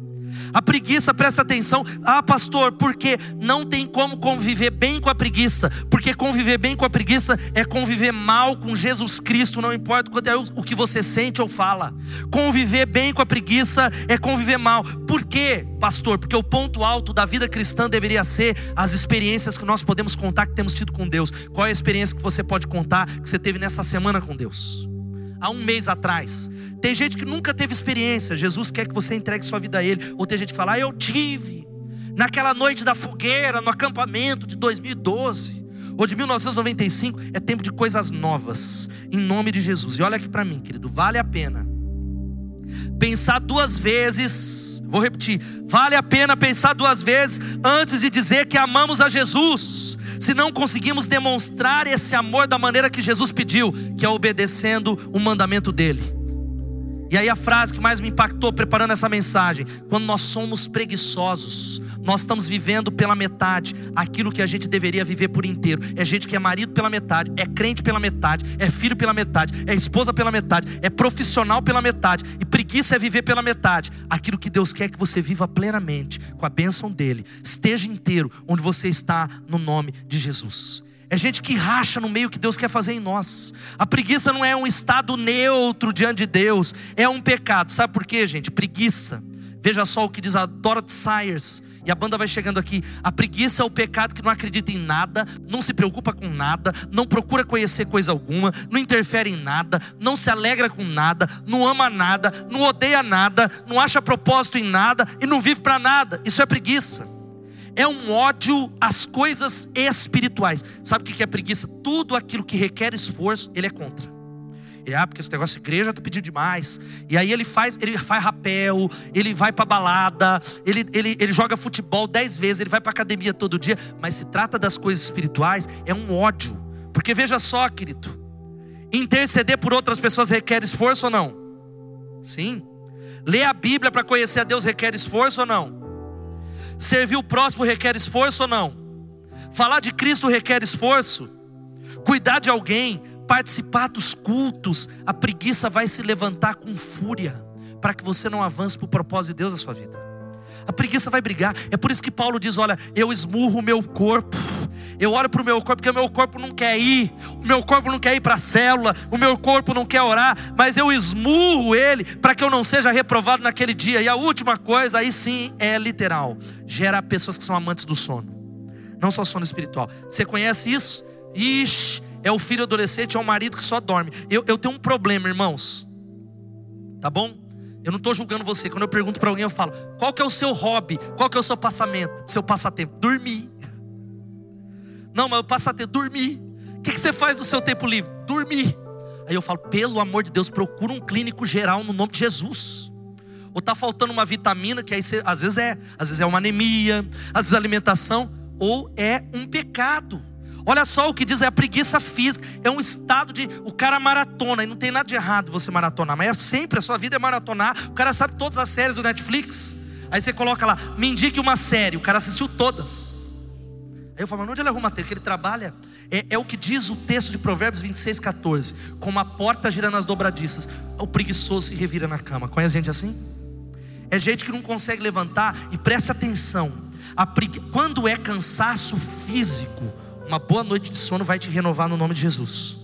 [0.53, 1.83] A preguiça, presta atenção.
[2.03, 5.69] Ah, pastor, porque não tem como conviver bem com a preguiça.
[5.89, 10.11] Porque conviver bem com a preguiça é conviver mal com Jesus Cristo, não importa
[10.55, 11.93] o que você sente ou fala.
[12.29, 14.83] Conviver bem com a preguiça é conviver mal.
[14.83, 16.17] Por quê, pastor?
[16.17, 20.45] Porque o ponto alto da vida cristã deveria ser as experiências que nós podemos contar
[20.45, 21.31] que temos tido com Deus.
[21.51, 24.92] Qual é a experiência que você pode contar que você teve nessa semana com Deus?
[25.43, 26.49] Há um mês atrás.
[26.81, 28.37] Tem gente que nunca teve experiência.
[28.37, 30.15] Jesus quer que você entregue sua vida a Ele.
[30.17, 31.67] Ou tem gente que fala, ah, eu tive.
[32.15, 35.61] Naquela noite da fogueira, no acampamento de 2012
[35.97, 39.95] ou de 1995, é tempo de coisas novas, em nome de Jesus.
[39.95, 41.67] E olha aqui para mim, querido, vale a pena
[42.97, 48.59] pensar duas vezes, vou repetir, vale a pena pensar duas vezes antes de dizer que
[48.59, 54.05] amamos a Jesus se não conseguimos demonstrar esse amor da maneira que Jesus pediu, que
[54.05, 56.22] é obedecendo o mandamento dele.
[57.14, 61.80] E aí a frase que mais me impactou preparando essa mensagem, quando nós somos preguiçosos,
[62.01, 65.84] nós estamos vivendo pela metade aquilo que a gente deveria viver por inteiro.
[65.95, 69.53] É gente que é marido pela metade, é crente pela metade, é filho pela metade,
[69.68, 73.91] é esposa pela metade, é profissional pela metade, e preguiça é viver pela metade.
[74.09, 78.64] Aquilo que Deus quer que você viva plenamente, com a bênção dele, esteja inteiro onde
[78.64, 80.82] você está no nome de Jesus.
[81.14, 83.53] É gente que racha no meio que Deus quer fazer em nós.
[83.78, 87.72] A preguiça não é um estado neutro diante de Deus, é um pecado.
[87.72, 88.49] Sabe por quê, gente?
[88.49, 89.24] Preguiça.
[89.61, 91.61] Veja só o que diz a Dorothy Sayers.
[91.86, 92.84] E a banda vai chegando aqui.
[93.03, 96.74] A preguiça é o pecado que não acredita em nada, não se preocupa com nada,
[96.91, 101.68] não procura conhecer coisa alguma, não interfere em nada, não se alegra com nada, não
[101.68, 106.20] ama nada, não odeia nada, não acha propósito em nada e não vive para nada.
[106.26, 107.12] Isso é preguiça
[107.76, 110.63] é um ódio às coisas espirituais.
[110.84, 111.67] Sabe o que é preguiça?
[111.84, 114.11] Tudo aquilo que requer esforço, ele é contra.
[114.86, 116.80] Ele, ah, porque esse negócio de igreja está pedindo demais.
[117.09, 121.55] E aí ele faz, ele faz rapel, ele vai para balada, ele, ele, ele joga
[121.55, 123.78] futebol dez vezes, ele vai para academia todo dia.
[124.01, 126.61] Mas se trata das coisas espirituais, é um ódio.
[126.91, 128.19] Porque veja só, querido,
[128.91, 131.34] interceder por outras pessoas requer esforço ou não?
[132.21, 132.61] Sim.
[133.26, 135.82] Ler a Bíblia para conhecer a Deus requer esforço ou não?
[136.78, 138.76] Servir o próximo requer esforço ou não?
[139.53, 141.30] Falar de Cristo requer esforço.
[142.05, 147.43] Cuidar de alguém, participar dos cultos, a preguiça vai se levantar com fúria
[147.82, 149.97] para que você não avance para o propósito de Deus na sua vida.
[150.65, 151.55] A preguiça vai brigar.
[151.69, 154.38] É por isso que Paulo diz: Olha, eu esmurro o meu corpo.
[154.99, 157.13] Eu olho para o meu corpo, porque o meu corpo não quer ir.
[157.41, 158.95] O meu corpo não quer ir para a célula.
[159.11, 160.53] O meu corpo não quer orar.
[160.57, 164.01] Mas eu esmurro ele para que eu não seja reprovado naquele dia.
[164.01, 168.27] E a última coisa, aí sim, é literal: gera pessoas que são amantes do sono.
[169.01, 169.89] não só sono espiritual.
[170.09, 171.03] Você conhece isso?
[171.35, 174.11] Ixi, é o filho adolescente, é o marido que só dorme.
[174.29, 175.87] Eu, eu tenho um problema, irmãos.
[177.01, 177.43] Tá bom?
[177.83, 178.69] Eu não estou julgando você.
[178.69, 180.97] Quando eu pergunto para alguém, eu falo: qual que é o seu hobby?
[181.17, 182.23] Qual que é o seu passamento?
[182.25, 182.97] Seu passatempo?
[182.97, 183.51] Dormir.
[185.14, 186.41] Não, mas o passatempo, dormir.
[186.78, 188.11] O que, que você faz no seu tempo livre?
[188.26, 188.78] Dormir.
[189.28, 192.91] Aí eu falo: pelo amor de Deus, procura um clínico geral no nome de Jesus.
[193.53, 196.39] Ou está faltando uma vitamina, que aí você, às vezes é, às vezes é uma
[196.39, 200.22] anemia, às vezes é alimentação, ou é um pecado.
[200.66, 203.99] Olha só o que diz, é a preguiça física, é um estado de, o cara
[203.99, 207.18] maratona, e não tem nada de errado você maratonar, mas é sempre, a sua vida
[207.18, 209.76] é maratonar, o cara sabe todas as séries do Netflix,
[210.09, 213.22] aí você coloca lá, me indique uma série, o cara assistiu todas,
[214.16, 215.07] aí eu falo, mas onde ele arruma tempo?
[215.07, 215.74] Que ele trabalha,
[216.11, 219.89] é, é, o que diz o texto de Provérbios 26, 14, como a porta gira
[219.89, 223.16] nas dobradiças, o preguiçoso se revira na cama, conhece gente assim?
[224.11, 226.72] É gente que não consegue levantar, e preste atenção,
[227.34, 227.59] pregui...
[227.72, 228.95] quando é cansaço
[229.26, 229.91] físico,
[230.28, 232.78] uma boa noite de sono vai te renovar no nome de Jesus.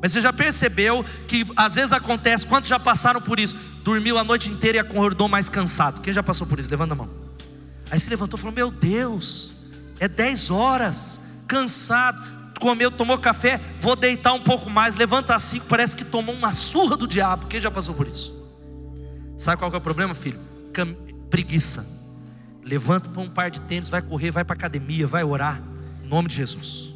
[0.00, 3.56] Mas você já percebeu que às vezes acontece, quantos já passaram por isso?
[3.82, 6.00] Dormiu a noite inteira e acordou mais cansado.
[6.00, 6.70] Quem já passou por isso?
[6.70, 7.10] Levanta a mão.
[7.90, 9.57] Aí se levantou e falou: Meu Deus,
[10.00, 12.18] é 10 horas, cansado,
[12.58, 14.96] comeu, tomou café, vou deitar um pouco mais.
[14.96, 17.46] Levanta às 5, parece que tomou uma surra do diabo.
[17.46, 18.34] Quem já passou por isso?
[19.36, 20.38] Sabe qual é o problema, filho?
[20.72, 20.94] Cam...
[21.30, 21.86] Preguiça.
[22.64, 25.62] Levanta, põe um par de tênis, vai correr, vai para academia, vai orar.
[26.02, 26.94] Em nome de Jesus.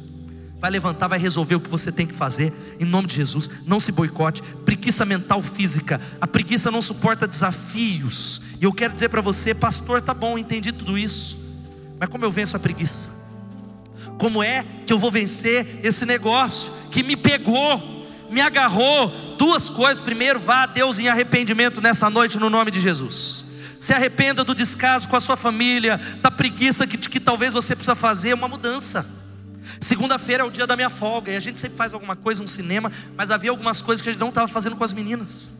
[0.59, 2.53] Vai levantar, vai resolver o que você tem que fazer.
[2.79, 3.49] Em nome de Jesus.
[3.65, 4.41] Não se boicote.
[4.65, 5.99] Preguiça mental física.
[6.21, 8.41] A preguiça não suporta desafios.
[8.61, 11.42] E eu quero dizer para você, pastor, tá bom, entendi tudo isso.
[12.03, 13.09] Mas como eu venço a preguiça?
[14.17, 19.07] Como é que eu vou vencer esse negócio que me pegou, me agarrou?
[19.37, 20.03] Duas coisas.
[20.03, 23.45] Primeiro, vá a Deus em arrependimento nessa noite, no nome de Jesus.
[23.79, 27.95] Se arrependa do descaso com a sua família, da preguiça que, que talvez você precisa
[27.95, 29.09] fazer uma mudança.
[29.79, 32.47] Segunda-feira é o dia da minha folga e a gente sempre faz alguma coisa, um
[32.47, 35.51] cinema, mas havia algumas coisas que a gente não estava fazendo com as meninas.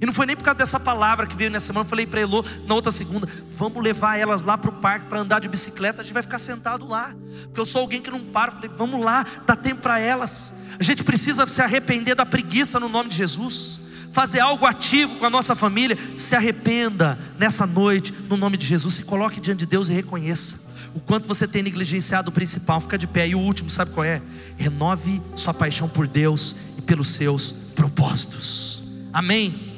[0.00, 1.84] E não foi nem por causa dessa palavra que veio nessa semana.
[1.84, 5.20] Eu falei para Elô na outra segunda: vamos levar elas lá para o parque para
[5.20, 6.00] andar de bicicleta.
[6.00, 8.52] A gente vai ficar sentado lá, porque eu sou alguém que não para.
[8.52, 10.54] Eu falei: vamos lá, dá tempo para elas.
[10.78, 13.80] A gente precisa se arrepender da preguiça no nome de Jesus
[14.10, 18.94] fazer algo ativo com a nossa família, se arrependa nessa noite, no nome de Jesus,
[18.94, 22.98] se coloque diante de Deus e reconheça o quanto você tem negligenciado o principal, fica
[22.98, 23.28] de pé.
[23.28, 24.20] E o último, sabe qual é?
[24.56, 28.82] Renove sua paixão por Deus e pelos seus propósitos.
[29.12, 29.77] Amém.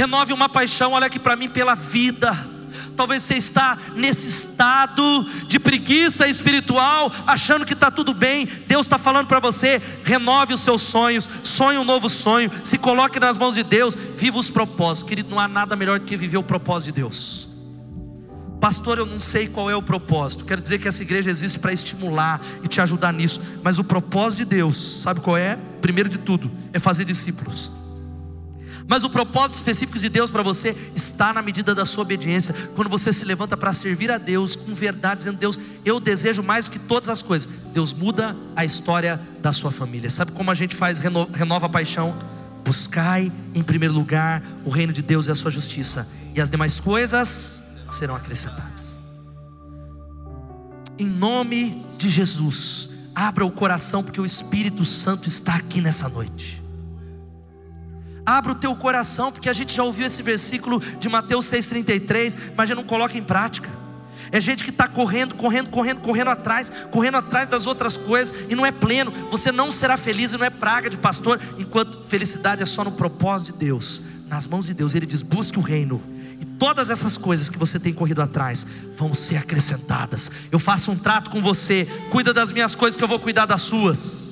[0.00, 2.48] Renove uma paixão, olha aqui para mim, pela vida
[2.96, 8.46] Talvez você está nesse estado de preguiça espiritual, achando que está tudo bem.
[8.66, 13.20] Deus está falando para você: renove os seus sonhos, sonhe um novo sonho, se coloque
[13.20, 15.08] nas mãos de Deus, viva os propósitos.
[15.08, 17.48] Querido, não há nada melhor do que viver o propósito de Deus.
[18.58, 20.44] Pastor, eu não sei qual é o propósito.
[20.44, 23.40] Quero dizer que essa igreja existe para estimular e te ajudar nisso.
[23.62, 25.58] Mas o propósito de Deus, sabe qual é?
[25.80, 27.72] Primeiro de tudo, é fazer discípulos.
[28.86, 32.54] Mas o propósito específico de Deus para você está na medida da sua obediência.
[32.74, 36.64] Quando você se levanta para servir a Deus com verdade, dizendo: Deus, eu desejo mais
[36.64, 37.48] do que todas as coisas.
[37.72, 40.10] Deus muda a história da sua família.
[40.10, 42.14] Sabe como a gente faz, renova a paixão?
[42.64, 46.78] Buscai em primeiro lugar o reino de Deus e a sua justiça, e as demais
[46.78, 48.90] coisas serão acrescentadas.
[50.98, 56.59] Em nome de Jesus, abra o coração, porque o Espírito Santo está aqui nessa noite.
[58.30, 62.68] Abra o teu coração, porque a gente já ouviu esse versículo de Mateus 6,33, mas
[62.68, 63.68] já não coloca em prática.
[64.30, 68.54] É gente que está correndo, correndo, correndo, correndo atrás, correndo atrás das outras coisas e
[68.54, 69.10] não é pleno.
[69.32, 72.92] Você não será feliz e não é praga de pastor, enquanto felicidade é só no
[72.92, 74.94] propósito de Deus, nas mãos de Deus.
[74.94, 76.00] Ele diz: busque o reino.
[76.40, 78.64] E todas essas coisas que você tem corrido atrás
[78.96, 80.30] vão ser acrescentadas.
[80.52, 83.62] Eu faço um trato com você, cuida das minhas coisas que eu vou cuidar das
[83.62, 84.29] suas.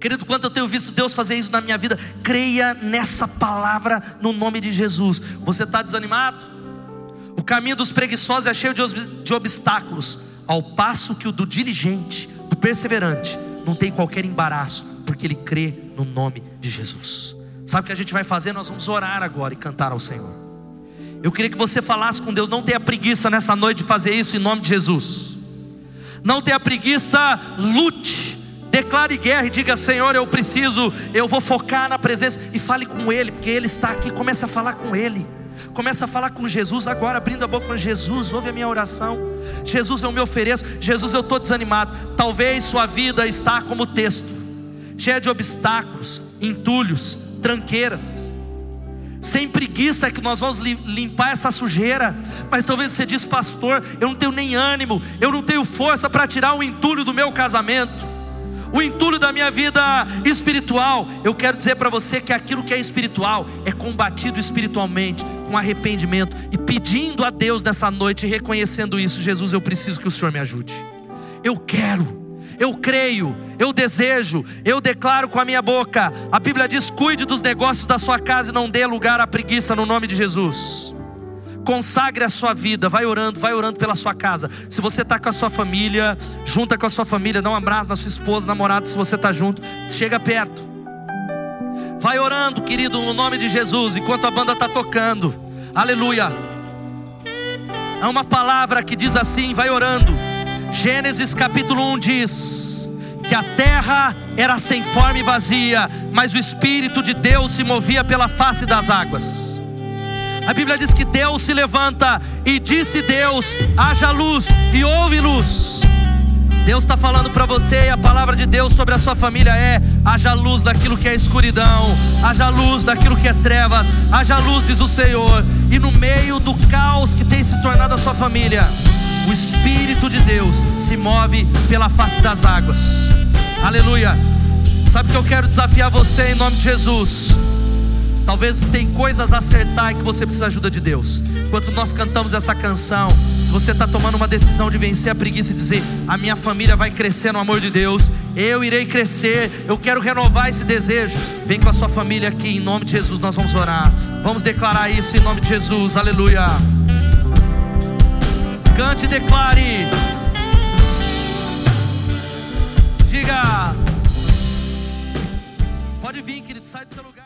[0.00, 4.32] Querido, quanto eu tenho visto Deus fazer isso na minha vida, creia nessa palavra no
[4.32, 5.20] nome de Jesus.
[5.42, 6.38] Você está desanimado?
[7.36, 12.56] O caminho dos preguiçosos é cheio de obstáculos, ao passo que o do diligente, do
[12.56, 17.36] perseverante, não tem qualquer embaraço, porque ele crê no nome de Jesus.
[17.66, 18.54] Sabe o que a gente vai fazer?
[18.54, 20.34] Nós vamos orar agora e cantar ao Senhor.
[21.22, 24.34] Eu queria que você falasse com Deus, não tenha preguiça nessa noite de fazer isso
[24.34, 25.36] em nome de Jesus.
[26.24, 28.39] Não tenha preguiça, lute
[28.82, 32.40] Declare guerra e diga: Senhor, eu preciso, eu vou focar na presença.
[32.52, 34.10] E fale com Ele, porque Ele está aqui.
[34.10, 35.26] Comece a falar com Ele.
[35.74, 39.18] Comece a falar com Jesus agora, abrindo a boca, falando: Jesus, ouve a minha oração.
[39.64, 40.64] Jesus, eu me ofereço.
[40.80, 42.14] Jesus, eu estou desanimado.
[42.16, 44.28] Talvez sua vida está como texto,
[44.96, 48.02] cheia de obstáculos, entulhos, tranqueiras.
[49.20, 52.16] Sem preguiça é que nós vamos limpar essa sujeira.
[52.50, 56.26] Mas talvez você diz, pastor, eu não tenho nem ânimo, eu não tenho força para
[56.26, 58.08] tirar o entulho do meu casamento,
[58.72, 61.06] o entulho da minha vida espiritual.
[61.24, 66.36] Eu quero dizer para você que aquilo que é espiritual é combatido espiritualmente, com arrependimento
[66.52, 69.22] e pedindo a Deus nessa noite, reconhecendo isso.
[69.22, 70.72] Jesus, eu preciso que o Senhor me ajude.
[71.42, 72.20] Eu quero
[72.60, 76.12] eu creio, eu desejo, eu declaro com a minha boca.
[76.30, 79.74] A Bíblia diz: cuide dos negócios da sua casa e não dê lugar à preguiça
[79.74, 80.94] no nome de Jesus.
[81.70, 84.50] Consagre a sua vida, vai orando, vai orando pela sua casa.
[84.68, 87.90] Se você está com a sua família, junta com a sua família, dá um abraço
[87.90, 90.60] na sua esposa, namorado, se você está junto, chega perto.
[92.00, 95.32] Vai orando, querido, no nome de Jesus, enquanto a banda está tocando.
[95.72, 96.32] Aleluia.
[98.02, 100.12] Há uma palavra que diz assim: vai orando.
[100.72, 102.90] Gênesis capítulo 1 diz
[103.28, 108.02] que a terra era sem forma e vazia, mas o Espírito de Deus se movia
[108.02, 109.49] pela face das águas.
[110.46, 115.80] A Bíblia diz que Deus se levanta e disse Deus: haja luz e houve luz.
[116.64, 119.80] Deus está falando para você, e a palavra de Deus sobre a sua família é:
[120.04, 124.80] haja luz daquilo que é escuridão, haja luz daquilo que é trevas, haja luz, diz
[124.80, 128.64] o Senhor, e no meio do caos que tem se tornado a sua família,
[129.28, 133.10] o Espírito de Deus se move pela face das águas.
[133.64, 134.16] Aleluia.
[134.90, 137.38] Sabe que eu quero desafiar você em nome de Jesus.
[138.30, 141.20] Talvez tem coisas a acertar e que você precisa da ajuda de Deus.
[141.48, 143.08] Enquanto nós cantamos essa canção,
[143.42, 146.76] se você está tomando uma decisão de vencer a preguiça e dizer: A minha família
[146.76, 151.16] vai crescer no amor de Deus, eu irei crescer, eu quero renovar esse desejo.
[151.44, 153.92] Vem com a sua família aqui, em nome de Jesus, nós vamos orar.
[154.22, 156.46] Vamos declarar isso em nome de Jesus, aleluia.
[158.76, 159.88] Cante e declare.
[163.10, 163.74] Diga.
[166.00, 167.19] Pode vir, querido, sai do seu lugar.